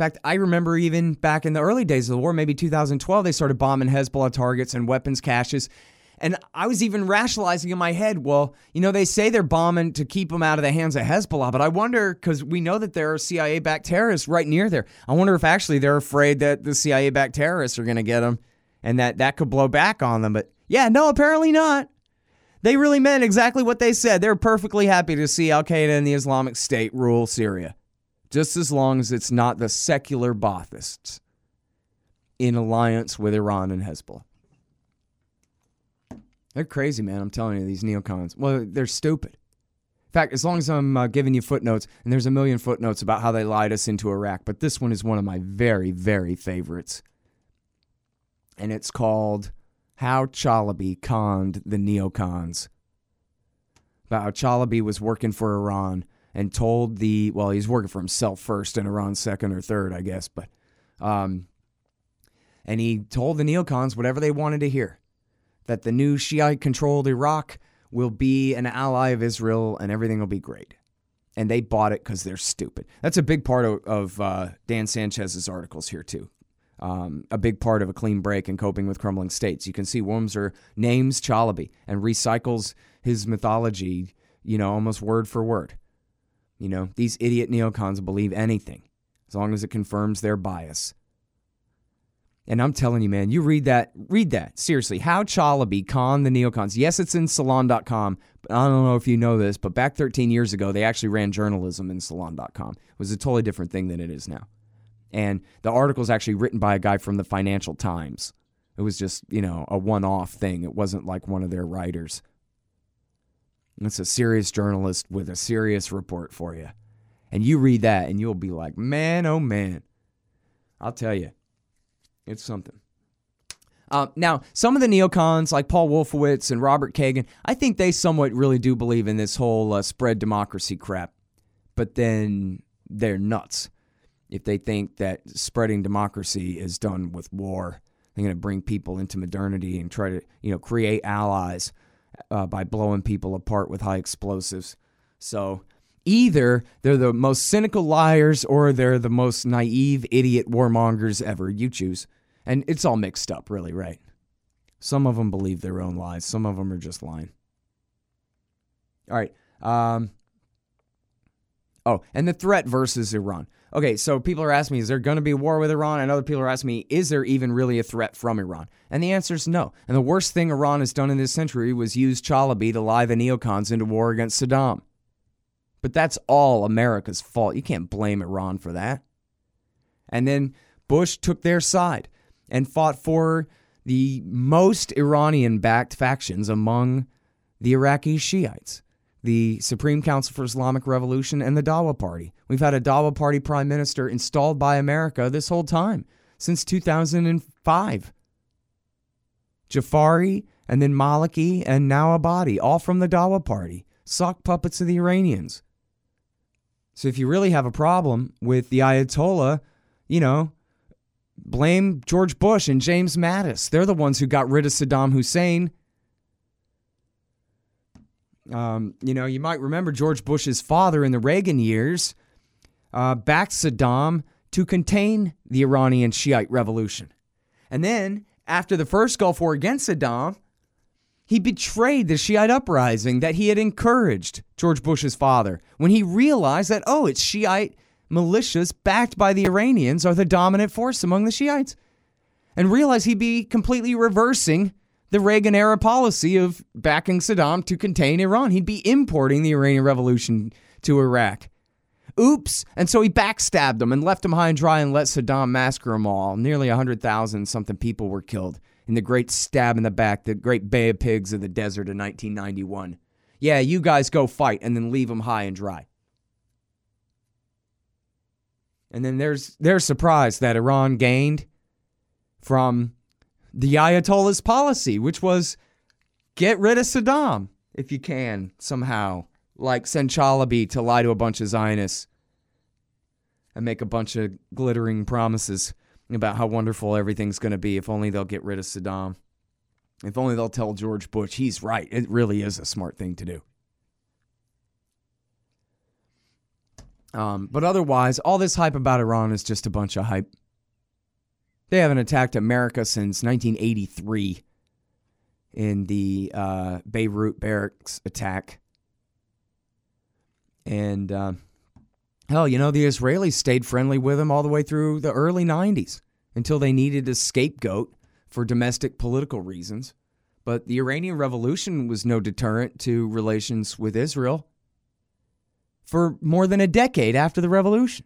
Fact, 0.01 0.17
I 0.23 0.33
remember 0.35 0.77
even 0.77 1.13
back 1.13 1.45
in 1.45 1.53
the 1.53 1.61
early 1.61 1.85
days 1.85 2.09
of 2.09 2.13
the 2.13 2.17
war, 2.17 2.33
maybe 2.33 2.53
2012, 2.53 3.23
they 3.23 3.31
started 3.31 3.57
bombing 3.57 3.89
Hezbollah 3.89 4.31
targets 4.31 4.73
and 4.73 4.87
weapons 4.87 5.21
caches. 5.21 5.69
And 6.17 6.37
I 6.53 6.67
was 6.67 6.83
even 6.83 7.07
rationalizing 7.07 7.71
in 7.71 7.77
my 7.77 7.93
head, 7.93 8.19
well, 8.19 8.55
you 8.73 8.81
know, 8.81 8.91
they 8.91 9.05
say 9.05 9.29
they're 9.29 9.43
bombing 9.43 9.93
to 9.93 10.05
keep 10.05 10.29
them 10.29 10.43
out 10.43 10.59
of 10.59 10.63
the 10.63 10.71
hands 10.71 10.95
of 10.95 11.03
Hezbollah, 11.03 11.51
but 11.51 11.61
I 11.61 11.67
wonder, 11.67 12.13
because 12.13 12.43
we 12.43 12.61
know 12.61 12.77
that 12.77 12.93
there 12.93 13.13
are 13.13 13.17
CIA 13.17 13.59
backed 13.59 13.85
terrorists 13.85 14.27
right 14.27 14.45
near 14.47 14.69
there. 14.69 14.85
I 15.07 15.13
wonder 15.13 15.33
if 15.33 15.43
actually 15.43 15.79
they're 15.79 15.97
afraid 15.97 16.39
that 16.39 16.63
the 16.63 16.75
CIA 16.75 17.09
backed 17.09 17.35
terrorists 17.35 17.79
are 17.79 17.83
going 17.83 17.95
to 17.95 18.03
get 18.03 18.19
them 18.19 18.39
and 18.83 18.99
that 18.99 19.17
that 19.17 19.37
could 19.37 19.49
blow 19.49 19.67
back 19.67 20.03
on 20.03 20.21
them. 20.21 20.33
But 20.33 20.51
yeah, 20.67 20.89
no, 20.89 21.09
apparently 21.09 21.51
not. 21.51 21.89
They 22.61 22.77
really 22.77 22.99
meant 22.99 23.23
exactly 23.23 23.63
what 23.63 23.79
they 23.79 23.93
said. 23.93 24.21
They're 24.21 24.35
perfectly 24.35 24.85
happy 24.85 25.15
to 25.15 25.27
see 25.27 25.49
Al 25.49 25.63
Qaeda 25.63 25.89
and 25.89 26.05
the 26.05 26.13
Islamic 26.13 26.55
State 26.55 26.93
rule 26.93 27.25
Syria 27.25 27.75
just 28.31 28.55
as 28.55 28.71
long 28.71 28.99
as 28.99 29.11
it's 29.11 29.31
not 29.31 29.57
the 29.57 29.69
secular 29.69 30.33
Baathists 30.33 31.19
in 32.39 32.55
alliance 32.55 33.19
with 33.19 33.35
Iran 33.35 33.69
and 33.69 33.83
Hezbollah. 33.83 34.23
They're 36.55 36.65
crazy, 36.65 37.03
man. 37.03 37.21
I'm 37.21 37.29
telling 37.29 37.59
you, 37.59 37.65
these 37.65 37.83
neocons. 37.83 38.35
Well, 38.37 38.65
they're 38.67 38.87
stupid. 38.87 39.37
In 40.07 40.11
fact, 40.11 40.33
as 40.33 40.43
long 40.43 40.57
as 40.57 40.69
I'm 40.69 40.97
uh, 40.97 41.07
giving 41.07 41.33
you 41.33 41.41
footnotes, 41.41 41.87
and 42.03 42.11
there's 42.11 42.25
a 42.25 42.31
million 42.31 42.57
footnotes 42.57 43.01
about 43.01 43.21
how 43.21 43.31
they 43.31 43.45
lied 43.45 43.71
us 43.71 43.87
into 43.87 44.09
Iraq, 44.09 44.41
but 44.43 44.59
this 44.59 44.81
one 44.81 44.91
is 44.91 45.03
one 45.03 45.17
of 45.17 45.23
my 45.23 45.39
very, 45.41 45.91
very 45.91 46.35
favorites. 46.35 47.01
And 48.57 48.73
it's 48.73 48.91
called 48.91 49.51
How 49.95 50.25
Chalabi 50.25 51.01
Conned 51.01 51.61
the 51.65 51.77
Neocons. 51.77 52.67
About 54.07 54.23
how 54.23 54.31
Chalabi 54.31 54.81
was 54.81 54.99
working 54.99 55.31
for 55.31 55.55
Iran 55.55 56.03
and 56.33 56.53
told 56.53 56.97
the 56.97 57.31
well 57.31 57.49
he's 57.49 57.67
working 57.67 57.87
for 57.87 57.99
himself 57.99 58.39
first 58.39 58.77
and 58.77 58.87
Iran 58.87 59.15
second 59.15 59.51
or 59.53 59.61
third 59.61 59.93
I 59.93 60.01
guess 60.01 60.27
but 60.27 60.47
um 60.99 61.47
and 62.65 62.79
he 62.79 62.99
told 62.99 63.37
the 63.37 63.43
neocons 63.43 63.95
whatever 63.95 64.19
they 64.19 64.31
wanted 64.31 64.59
to 64.61 64.69
hear 64.69 64.99
that 65.65 65.83
the 65.83 65.91
new 65.91 66.17
Shiite 66.17 66.61
controlled 66.61 67.07
Iraq 67.07 67.57
will 67.91 68.09
be 68.09 68.55
an 68.55 68.65
ally 68.65 69.09
of 69.09 69.23
Israel 69.23 69.77
and 69.77 69.91
everything 69.91 70.19
will 70.19 70.27
be 70.27 70.39
great 70.39 70.75
and 71.35 71.49
they 71.49 71.61
bought 71.61 71.91
it 71.91 72.03
because 72.03 72.23
they're 72.23 72.37
stupid 72.37 72.85
that's 73.01 73.17
a 73.17 73.23
big 73.23 73.43
part 73.43 73.65
of, 73.65 73.83
of 73.85 74.21
uh, 74.21 74.49
Dan 74.67 74.87
Sanchez's 74.87 75.49
articles 75.49 75.89
here 75.89 76.03
too 76.03 76.29
um, 76.81 77.25
a 77.29 77.37
big 77.37 77.59
part 77.59 77.81
of 77.81 77.89
a 77.89 77.93
clean 77.93 78.21
break 78.21 78.47
and 78.47 78.57
coping 78.57 78.87
with 78.87 78.99
crumbling 78.99 79.29
states. 79.29 79.67
You 79.67 79.73
can 79.73 79.85
see 79.85 80.01
Wurmser 80.01 80.51
names 80.75 81.21
Chalabi 81.21 81.69
and 81.87 82.01
recycles 82.01 82.73
his 83.01 83.27
mythology, 83.27 84.15
you 84.43 84.57
know, 84.57 84.73
almost 84.73 85.01
word 85.01 85.27
for 85.27 85.43
word. 85.43 85.77
You 86.61 86.69
know, 86.69 86.89
these 86.95 87.17
idiot 87.19 87.49
neocons 87.49 88.05
believe 88.05 88.31
anything 88.33 88.83
as 89.27 89.33
long 89.33 89.51
as 89.51 89.63
it 89.63 89.69
confirms 89.69 90.21
their 90.21 90.37
bias. 90.37 90.93
And 92.47 92.61
I'm 92.61 92.71
telling 92.71 93.01
you, 93.01 93.09
man, 93.09 93.31
you 93.31 93.41
read 93.41 93.65
that, 93.65 93.91
read 93.95 94.29
that. 94.29 94.59
Seriously, 94.59 94.99
how 94.99 95.23
Chalabi 95.23 95.87
conned 95.87 96.23
the 96.23 96.29
neocons. 96.29 96.77
Yes, 96.77 96.99
it's 96.99 97.15
in 97.15 97.27
salon.com, 97.27 98.19
but 98.43 98.51
I 98.51 98.67
don't 98.67 98.85
know 98.85 98.95
if 98.95 99.07
you 99.07 99.17
know 99.17 99.39
this, 99.39 99.57
but 99.57 99.73
back 99.73 99.95
13 99.95 100.29
years 100.29 100.53
ago, 100.53 100.71
they 100.71 100.83
actually 100.83 101.09
ran 101.09 101.31
journalism 101.31 101.89
in 101.89 101.99
salon.com. 101.99 102.73
It 102.73 102.99
was 102.99 103.11
a 103.11 103.17
totally 103.17 103.41
different 103.41 103.71
thing 103.71 103.87
than 103.87 103.99
it 103.99 104.11
is 104.11 104.27
now. 104.27 104.45
And 105.11 105.41
the 105.63 105.71
article 105.71 106.03
is 106.03 106.11
actually 106.11 106.35
written 106.35 106.59
by 106.59 106.75
a 106.75 106.79
guy 106.79 106.99
from 106.99 107.17
the 107.17 107.23
Financial 107.23 107.73
Times. 107.73 108.33
It 108.77 108.83
was 108.83 108.99
just, 108.99 109.23
you 109.29 109.41
know, 109.41 109.65
a 109.67 109.79
one 109.79 110.05
off 110.05 110.29
thing. 110.29 110.63
It 110.63 110.75
wasn't 110.75 111.07
like 111.07 111.27
one 111.27 111.41
of 111.41 111.49
their 111.49 111.65
writers. 111.65 112.21
It's 113.85 113.99
a 113.99 114.05
serious 114.05 114.51
journalist 114.51 115.07
with 115.09 115.29
a 115.29 115.35
serious 115.35 115.91
report 115.91 116.33
for 116.33 116.55
you. 116.55 116.69
And 117.31 117.43
you 117.43 117.57
read 117.57 117.81
that 117.81 118.09
and 118.09 118.19
you'll 118.19 118.35
be 118.35 118.51
like, 118.51 118.77
man, 118.77 119.25
oh 119.25 119.39
man. 119.39 119.83
I'll 120.79 120.91
tell 120.91 121.13
you, 121.13 121.31
it's 122.25 122.43
something. 122.43 122.79
Uh, 123.89 124.07
now, 124.15 124.41
some 124.53 124.75
of 124.75 124.81
the 124.81 124.87
neocons, 124.87 125.51
like 125.51 125.67
Paul 125.67 125.89
Wolfowitz 125.89 126.49
and 126.49 126.61
Robert 126.61 126.93
Kagan, 126.93 127.25
I 127.43 127.53
think 127.53 127.77
they 127.77 127.91
somewhat 127.91 128.31
really 128.31 128.57
do 128.57 128.75
believe 128.75 129.07
in 129.07 129.17
this 129.17 129.35
whole 129.35 129.73
uh, 129.73 129.81
spread 129.81 130.17
democracy 130.17 130.77
crap. 130.77 131.13
But 131.75 131.95
then 131.95 132.63
they're 132.89 133.17
nuts 133.17 133.69
if 134.29 134.45
they 134.45 134.57
think 134.57 134.97
that 134.97 135.21
spreading 135.29 135.81
democracy 135.81 136.57
is 136.59 136.77
done 136.77 137.11
with 137.11 137.31
war. 137.33 137.81
They're 138.15 138.23
going 138.23 138.35
to 138.35 138.39
bring 138.39 138.61
people 138.61 138.97
into 138.97 139.17
modernity 139.17 139.79
and 139.79 139.91
try 139.91 140.09
to, 140.09 140.21
you 140.41 140.51
know, 140.51 140.59
create 140.59 141.01
allies 141.03 141.73
uh, 142.29 142.45
by 142.45 142.63
blowing 142.63 143.01
people 143.01 143.35
apart 143.35 143.69
with 143.69 143.81
high 143.81 143.97
explosives. 143.97 144.75
So 145.19 145.63
either 146.05 146.63
they're 146.81 146.97
the 146.97 147.13
most 147.13 147.47
cynical 147.47 147.83
liars 147.83 148.45
or 148.45 148.73
they're 148.73 148.99
the 148.99 149.09
most 149.09 149.45
naive 149.45 150.05
idiot 150.11 150.49
warmongers 150.49 151.21
ever. 151.21 151.49
You 151.49 151.69
choose. 151.69 152.07
And 152.45 152.63
it's 152.67 152.85
all 152.85 152.97
mixed 152.97 153.31
up, 153.31 153.49
really, 153.49 153.71
right? 153.71 153.99
Some 154.79 155.05
of 155.05 155.15
them 155.15 155.29
believe 155.29 155.61
their 155.61 155.81
own 155.81 155.95
lies, 155.95 156.25
some 156.25 156.45
of 156.45 156.57
them 156.57 156.73
are 156.73 156.77
just 156.77 157.03
lying. 157.03 157.29
All 159.09 159.17
right. 159.17 159.33
Um, 159.61 160.09
oh, 161.85 162.01
and 162.13 162.27
the 162.27 162.33
threat 162.33 162.65
versus 162.65 163.13
Iran. 163.13 163.47
Okay, 163.73 163.95
so 163.95 164.19
people 164.19 164.43
are 164.43 164.51
asking 164.51 164.75
me, 164.75 164.81
is 164.81 164.89
there 164.89 164.99
going 164.99 165.15
to 165.15 165.21
be 165.21 165.33
war 165.33 165.57
with 165.57 165.71
Iran? 165.71 166.01
And 166.01 166.11
other 166.11 166.23
people 166.23 166.41
are 166.41 166.49
asking 166.49 166.67
me, 166.67 166.85
is 166.89 167.09
there 167.09 167.23
even 167.23 167.53
really 167.53 167.79
a 167.79 167.83
threat 167.83 168.17
from 168.17 168.37
Iran? 168.37 168.67
And 168.89 169.01
the 169.01 169.13
answer 169.13 169.33
is 169.33 169.47
no. 169.47 169.71
And 169.87 169.95
the 169.95 170.01
worst 170.01 170.33
thing 170.33 170.51
Iran 170.51 170.81
has 170.81 170.91
done 170.91 171.09
in 171.09 171.17
this 171.17 171.31
century 171.31 171.71
was 171.71 171.95
use 171.95 172.21
Chalabi 172.21 172.73
to 172.73 172.81
lie 172.81 173.05
the 173.05 173.15
neocons 173.15 173.71
into 173.71 173.85
war 173.85 174.11
against 174.11 174.41
Saddam. 174.41 174.81
But 175.81 175.93
that's 175.93 176.19
all 176.27 176.65
America's 176.65 177.21
fault. 177.21 177.55
You 177.55 177.61
can't 177.61 177.89
blame 177.89 178.21
Iran 178.21 178.57
for 178.57 178.73
that. 178.73 179.03
And 180.09 180.27
then 180.27 180.53
Bush 180.87 181.17
took 181.17 181.41
their 181.41 181.61
side 181.61 182.09
and 182.49 182.67
fought 182.67 183.01
for 183.01 183.47
the 183.85 184.21
most 184.25 184.91
Iranian 184.97 185.59
backed 185.59 185.95
factions 185.95 186.49
among 186.49 187.07
the 187.61 187.71
Iraqi 187.71 188.17
Shiites 188.17 188.81
the 189.23 189.59
Supreme 189.59 190.01
Council 190.01 190.33
for 190.33 190.43
Islamic 190.43 190.87
Revolution, 190.87 191.41
and 191.41 191.55
the 191.55 191.63
Dawa 191.63 191.97
Party. 191.97 192.33
We've 192.47 192.59
had 192.59 192.73
a 192.73 192.81
Dawa 192.81 193.15
Party 193.15 193.39
prime 193.39 193.67
minister 193.67 194.09
installed 194.09 194.57
by 194.57 194.77
America 194.77 195.29
this 195.29 195.49
whole 195.49 195.63
time, 195.63 196.05
since 196.37 196.65
2005. 196.65 198.13
Jafari, 199.69 200.43
and 200.67 200.81
then 200.81 200.93
Maliki, 200.93 201.63
and 201.65 201.87
now 201.87 202.17
Abadi, 202.17 202.57
all 202.61 202.79
from 202.79 202.99
the 202.99 203.09
Dawa 203.09 203.43
Party, 203.43 203.85
sock 204.03 204.43
puppets 204.43 204.81
of 204.81 204.87
the 204.87 204.97
Iranians. 204.97 205.63
So 206.93 207.07
if 207.07 207.17
you 207.17 207.27
really 207.27 207.51
have 207.51 207.65
a 207.65 207.71
problem 207.71 208.33
with 208.41 208.69
the 208.69 208.79
Ayatollah, 208.79 209.61
you 210.07 210.19
know, 210.19 210.51
blame 211.37 212.01
George 212.05 212.37
Bush 212.37 212.67
and 212.67 212.81
James 212.81 213.17
Mattis. 213.17 213.69
They're 213.69 213.85
the 213.85 213.93
ones 213.93 214.19
who 214.19 214.27
got 214.27 214.49
rid 214.49 214.65
of 214.65 214.71
Saddam 214.71 215.13
Hussein. 215.13 215.71
Um, 218.51 218.95
you 219.01 219.13
know, 219.13 219.25
you 219.25 219.39
might 219.39 219.59
remember 219.59 219.91
George 219.91 220.25
Bush's 220.25 220.61
father 220.61 221.03
in 221.03 221.11
the 221.11 221.19
Reagan 221.19 221.59
years 221.59 222.15
uh, 222.93 223.15
backed 223.15 223.51
Saddam 223.51 224.23
to 224.51 224.65
contain 224.65 225.33
the 225.49 225.61
Iranian 225.61 226.11
Shiite 226.11 226.51
revolution. 226.51 227.11
And 227.69 227.83
then, 227.83 228.25
after 228.47 228.75
the 228.75 228.85
first 228.85 229.17
Gulf 229.17 229.39
War 229.39 229.53
against 229.53 229.87
Saddam, 229.87 230.35
he 231.25 231.39
betrayed 231.39 232.09
the 232.09 232.17
Shiite 232.17 232.49
uprising 232.49 233.21
that 233.21 233.35
he 233.35 233.47
had 233.47 233.57
encouraged, 233.57 234.43
George 234.57 234.83
Bush's 234.83 235.15
father, 235.15 235.61
when 235.77 235.91
he 235.91 236.03
realized 236.03 236.69
that, 236.69 236.83
oh, 236.85 237.05
it's 237.05 237.21
Shiite 237.21 237.75
militias 238.11 238.73
backed 238.83 239.17
by 239.17 239.31
the 239.31 239.45
Iranians 239.45 240.05
are 240.05 240.13
the 240.13 240.25
dominant 240.25 240.73
force 240.73 241.03
among 241.03 241.23
the 241.23 241.31
Shiites. 241.31 241.77
And 242.57 242.69
realized 242.69 243.05
he'd 243.05 243.17
be 243.17 243.45
completely 243.45 243.95
reversing 243.95 244.73
the 245.11 245.19
Reagan 245.19 245.55
era 245.55 245.77
policy 245.77 246.37
of 246.37 246.63
backing 246.73 247.19
Saddam 247.19 247.63
to 247.65 247.77
contain 247.77 248.19
Iran. 248.19 248.51
He'd 248.51 248.65
be 248.65 248.85
importing 248.87 249.43
the 249.43 249.53
Iranian 249.53 249.83
Revolution 249.83 250.51
to 250.81 250.99
Iraq. 250.99 251.49
Oops. 252.19 252.65
And 252.75 252.89
so 252.89 253.01
he 253.01 253.09
backstabbed 253.09 253.79
them 253.79 253.91
and 253.91 254.03
left 254.03 254.21
them 254.21 254.33
high 254.33 254.49
and 254.49 254.57
dry 254.57 254.79
and 254.79 254.91
let 254.91 255.07
Saddam 255.07 255.49
massacre 255.49 255.91
them 255.91 256.07
all. 256.07 256.35
Nearly 256.35 256.69
100,000 256.69 257.45
something 257.45 257.77
people 257.77 258.09
were 258.09 258.21
killed 258.21 258.59
in 258.87 258.95
the 258.95 259.01
great 259.01 259.31
stab 259.31 259.77
in 259.77 259.83
the 259.83 259.91
back, 259.91 260.25
the 260.25 260.35
great 260.35 260.69
Bay 260.69 260.89
of 260.89 260.99
Pigs 260.99 261.33
of 261.33 261.41
the 261.41 261.47
desert 261.47 261.87
in 261.87 261.97
1991. 261.97 262.97
Yeah, 263.39 263.59
you 263.59 263.79
guys 263.79 264.09
go 264.09 264.27
fight 264.27 264.59
and 264.61 264.75
then 264.75 264.91
leave 264.91 265.07
them 265.07 265.21
high 265.21 265.43
and 265.43 265.55
dry. 265.55 265.87
And 268.91 269.05
then 269.05 269.17
there's 269.17 269.55
their 269.57 269.79
surprise 269.79 270.39
that 270.39 270.57
Iran 270.57 270.97
gained 270.97 271.45
from 272.41 272.93
the 273.53 273.75
Ayatollah's 273.75 274.41
policy, 274.41 274.99
which 274.99 275.21
was 275.21 275.57
get 276.35 276.59
rid 276.59 276.77
of 276.77 276.85
Saddam 276.85 277.49
if 277.73 277.91
you 277.91 277.99
can 277.99 278.51
somehow, 278.59 279.25
like 279.57 279.87
send 279.87 280.09
Chalabi 280.09 280.69
to 280.71 280.81
lie 280.81 281.03
to 281.03 281.09
a 281.09 281.15
bunch 281.15 281.41
of 281.41 281.47
Zionists 281.47 282.07
and 283.55 283.65
make 283.65 283.81
a 283.81 283.85
bunch 283.85 284.15
of 284.15 284.31
glittering 284.53 285.05
promises 285.05 285.73
about 286.09 286.35
how 286.35 286.47
wonderful 286.47 286.95
everything's 286.95 287.39
going 287.39 287.51
to 287.51 287.57
be 287.57 287.77
if 287.77 287.89
only 287.89 288.09
they'll 288.09 288.25
get 288.25 288.43
rid 288.43 288.59
of 288.59 288.65
Saddam. 288.65 289.15
If 290.03 290.17
only 290.17 290.35
they'll 290.35 290.49
tell 290.49 290.73
George 290.73 291.11
Bush 291.11 291.35
he's 291.35 291.61
right. 291.61 291.87
It 291.91 292.09
really 292.09 292.41
is 292.41 292.59
a 292.59 292.65
smart 292.65 292.97
thing 292.97 293.15
to 293.17 293.25
do. 293.25 293.41
Um, 297.13 297.49
but 297.51 297.63
otherwise, 297.63 298.19
all 298.19 298.37
this 298.37 298.55
hype 298.55 298.75
about 298.75 298.99
Iran 298.99 299.31
is 299.31 299.43
just 299.43 299.67
a 299.67 299.69
bunch 299.69 299.97
of 299.97 300.05
hype. 300.05 300.33
They 301.71 301.79
haven't 301.79 301.99
attacked 301.99 302.35
America 302.35 302.83
since 302.83 303.23
1983 303.23 304.43
in 305.53 305.85
the 305.85 306.29
uh, 306.33 306.79
Beirut 306.89 307.39
barracks 307.39 308.01
attack. 308.05 308.59
And 310.65 311.09
uh, 311.13 311.33
hell, 312.27 312.45
you 312.45 312.59
know, 312.59 312.71
the 312.71 312.85
Israelis 312.85 313.33
stayed 313.33 313.65
friendly 313.65 313.97
with 313.97 314.17
them 314.17 314.31
all 314.31 314.43
the 314.43 314.49
way 314.49 314.63
through 314.63 314.99
the 314.99 315.13
early 315.13 315.45
90s 315.45 316.01
until 316.35 316.59
they 316.59 316.73
needed 316.73 317.07
a 317.07 317.15
scapegoat 317.15 317.95
for 318.27 318.43
domestic 318.43 318.97
political 318.97 319.39
reasons. 319.39 319.93
But 320.43 320.67
the 320.67 320.77
Iranian 320.77 321.15
Revolution 321.15 321.87
was 321.87 322.05
no 322.05 322.19
deterrent 322.19 322.79
to 322.79 323.07
relations 323.07 323.79
with 323.79 323.95
Israel 323.95 324.45
for 325.85 326.17
more 326.19 326.47
than 326.47 326.59
a 326.59 326.67
decade 326.67 327.15
after 327.15 327.39
the 327.39 327.49
revolution. 327.49 328.05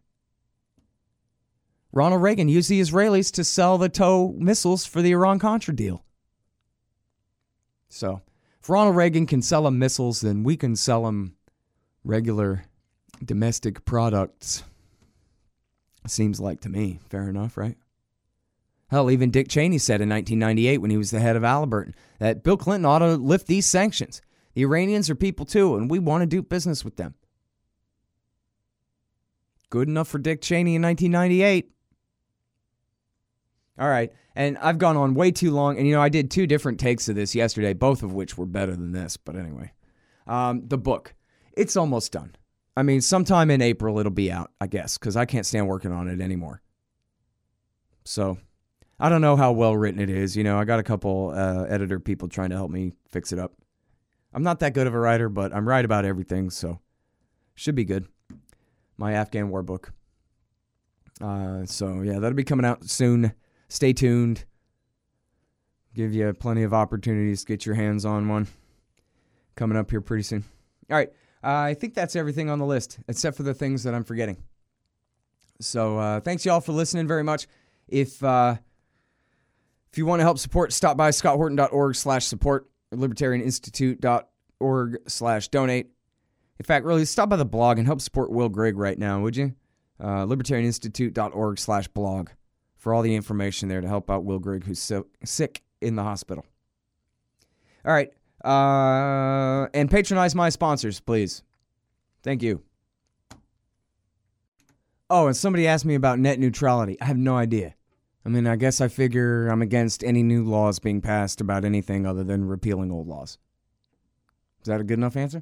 Ronald 1.95 2.21
Reagan 2.21 2.49
used 2.49 2.69
the 2.69 2.81
Israelis 2.81 3.31
to 3.31 3.43
sell 3.45 3.77
the 3.77 3.87
TOW 3.87 4.35
missiles 4.37 4.85
for 4.85 5.01
the 5.01 5.13
Iran 5.13 5.39
Contra 5.39 5.73
deal. 5.73 6.03
So, 7.87 8.21
if 8.61 8.69
Ronald 8.69 8.97
Reagan 8.97 9.25
can 9.25 9.41
sell 9.41 9.63
them 9.63 9.79
missiles, 9.79 10.19
then 10.19 10.43
we 10.43 10.57
can 10.57 10.75
sell 10.75 11.05
them 11.05 11.37
regular 12.03 12.65
domestic 13.23 13.85
products. 13.85 14.63
Seems 16.05 16.41
like 16.41 16.59
to 16.61 16.69
me. 16.69 16.99
Fair 17.09 17.29
enough, 17.29 17.55
right? 17.55 17.77
Hell, 18.89 19.09
even 19.09 19.31
Dick 19.31 19.47
Cheney 19.47 19.77
said 19.77 20.01
in 20.01 20.09
1998 20.09 20.79
when 20.79 20.91
he 20.91 20.97
was 20.97 21.11
the 21.11 21.21
head 21.21 21.37
of 21.37 21.43
Halliburton 21.43 21.95
that 22.19 22.43
Bill 22.43 22.57
Clinton 22.57 22.85
ought 22.85 22.99
to 22.99 23.15
lift 23.15 23.47
these 23.47 23.65
sanctions. 23.65 24.21
The 24.53 24.63
Iranians 24.63 25.09
are 25.09 25.15
people 25.15 25.45
too, 25.45 25.77
and 25.77 25.89
we 25.89 25.99
want 25.99 26.23
to 26.23 26.27
do 26.27 26.41
business 26.41 26.83
with 26.83 26.97
them. 26.97 27.15
Good 29.69 29.87
enough 29.87 30.09
for 30.09 30.19
Dick 30.19 30.41
Cheney 30.41 30.75
in 30.75 30.81
1998. 30.81 31.71
All 33.77 33.89
right. 33.89 34.11
And 34.35 34.57
I've 34.59 34.77
gone 34.77 34.97
on 34.97 35.13
way 35.13 35.31
too 35.31 35.51
long. 35.51 35.77
And, 35.77 35.87
you 35.87 35.93
know, 35.93 36.01
I 36.01 36.09
did 36.09 36.31
two 36.31 36.47
different 36.47 36.79
takes 36.79 37.07
of 37.09 37.15
this 37.15 37.35
yesterday, 37.35 37.73
both 37.73 38.03
of 38.03 38.13
which 38.13 38.37
were 38.37 38.45
better 38.45 38.71
than 38.71 38.91
this. 38.91 39.17
But 39.17 39.35
anyway, 39.35 39.73
um, 40.27 40.67
the 40.67 40.77
book, 40.77 41.13
it's 41.53 41.75
almost 41.75 42.11
done. 42.11 42.35
I 42.77 42.83
mean, 42.83 43.01
sometime 43.01 43.49
in 43.49 43.61
April 43.61 43.99
it'll 43.99 44.11
be 44.11 44.31
out, 44.31 44.51
I 44.59 44.67
guess, 44.67 44.97
because 44.97 45.15
I 45.15 45.25
can't 45.25 45.45
stand 45.45 45.67
working 45.67 45.91
on 45.91 46.09
it 46.09 46.19
anymore. 46.19 46.61
So 48.03 48.37
I 48.99 49.09
don't 49.09 49.21
know 49.21 49.35
how 49.35 49.51
well 49.53 49.75
written 49.75 50.01
it 50.01 50.09
is. 50.09 50.35
You 50.35 50.43
know, 50.43 50.59
I 50.59 50.65
got 50.65 50.79
a 50.79 50.83
couple 50.83 51.31
uh, 51.33 51.63
editor 51.63 51.99
people 51.99 52.27
trying 52.27 52.49
to 52.49 52.55
help 52.55 52.71
me 52.71 52.93
fix 53.09 53.31
it 53.31 53.39
up. 53.39 53.53
I'm 54.33 54.43
not 54.43 54.59
that 54.59 54.73
good 54.73 54.87
of 54.87 54.93
a 54.93 54.99
writer, 54.99 55.29
but 55.29 55.55
I'm 55.55 55.67
right 55.67 55.85
about 55.85 56.03
everything. 56.03 56.49
So 56.49 56.79
should 57.55 57.75
be 57.75 57.85
good 57.85 58.07
my 58.97 59.13
Afghan 59.13 59.49
war 59.49 59.63
book. 59.63 59.93
Uh, 61.21 61.65
so 61.65 62.01
yeah, 62.01 62.19
that'll 62.19 62.33
be 62.33 62.43
coming 62.43 62.65
out 62.65 62.89
soon. 62.89 63.33
Stay 63.67 63.93
tuned. 63.93 64.45
Give 65.93 66.13
you 66.13 66.33
plenty 66.33 66.63
of 66.63 66.73
opportunities 66.73 67.41
to 67.41 67.47
get 67.47 67.65
your 67.65 67.75
hands 67.75 68.05
on 68.05 68.27
one. 68.27 68.47
Coming 69.55 69.77
up 69.77 69.89
here 69.89 70.01
pretty 70.01 70.23
soon. 70.23 70.43
All 70.89 70.97
right, 70.97 71.09
uh, 71.43 71.47
I 71.47 71.73
think 71.73 71.93
that's 71.93 72.15
everything 72.15 72.49
on 72.49 72.59
the 72.59 72.65
list, 72.65 72.99
except 73.07 73.37
for 73.37 73.43
the 73.43 73.53
things 73.53 73.83
that 73.83 73.93
I'm 73.93 74.03
forgetting. 74.03 74.37
So 75.61 75.97
uh, 75.97 76.19
thanks 76.19 76.45
y'all 76.45 76.59
for 76.59 76.73
listening 76.73 77.07
very 77.07 77.23
much. 77.23 77.47
If 77.87 78.21
uh, 78.23 78.57
if 79.91 79.97
you 79.97 80.05
want 80.05 80.19
to 80.19 80.25
help 80.25 80.37
support, 80.37 80.73
stop 80.73 80.97
by 80.97 81.11
scotthorton.org 81.11 81.95
slash 81.95 82.25
support 82.25 82.67
or 82.91 82.97
libertarianinstitute.org 82.97 84.97
slash 85.07 85.47
donate. 85.47 85.91
In 86.59 86.65
fact, 86.65 86.85
really, 86.85 87.05
stop 87.05 87.29
by 87.29 87.37
the 87.37 87.45
blog 87.45 87.77
and 87.77 87.87
help 87.87 88.01
support 88.01 88.31
Will 88.31 88.49
Grigg 88.49 88.77
right 88.77 88.99
now, 88.99 89.21
would 89.21 89.37
you? 89.37 89.55
Uh, 89.97 90.25
libertarianinstitute.org 90.25 91.57
slash 91.57 91.87
blog 91.87 92.29
for 92.85 92.93
all 92.93 93.01
the 93.01 93.15
information 93.15 93.67
there 93.67 93.81
to 93.81 93.87
help 93.87 94.11
out 94.11 94.25
Will 94.25 94.37
Grigg, 94.37 94.63
who's 94.63 94.77
so 94.77 95.07
sick 95.23 95.63
in 95.81 95.95
the 95.95 96.03
hospital. 96.03 96.45
All 97.83 97.91
right. 97.91 98.13
Uh, 98.43 99.67
and 99.73 99.89
patronize 99.89 100.35
my 100.35 100.49
sponsors, 100.49 100.99
please. 100.99 101.41
Thank 102.21 102.43
you. 102.43 102.61
Oh, 105.09 105.25
and 105.25 105.35
somebody 105.35 105.65
asked 105.65 105.83
me 105.83 105.95
about 105.95 106.19
net 106.19 106.37
neutrality. 106.37 106.95
I 107.01 107.05
have 107.05 107.17
no 107.17 107.35
idea. 107.35 107.73
I 108.23 108.29
mean, 108.29 108.45
I 108.45 108.55
guess 108.55 108.79
I 108.79 108.87
figure 108.87 109.47
I'm 109.47 109.63
against 109.63 110.03
any 110.03 110.21
new 110.21 110.43
laws 110.43 110.77
being 110.77 111.01
passed 111.01 111.41
about 111.41 111.65
anything 111.65 112.05
other 112.05 112.23
than 112.23 112.45
repealing 112.45 112.91
old 112.91 113.07
laws. 113.07 113.39
Is 114.61 114.67
that 114.67 114.79
a 114.79 114.83
good 114.83 114.99
enough 114.99 115.17
answer? 115.17 115.41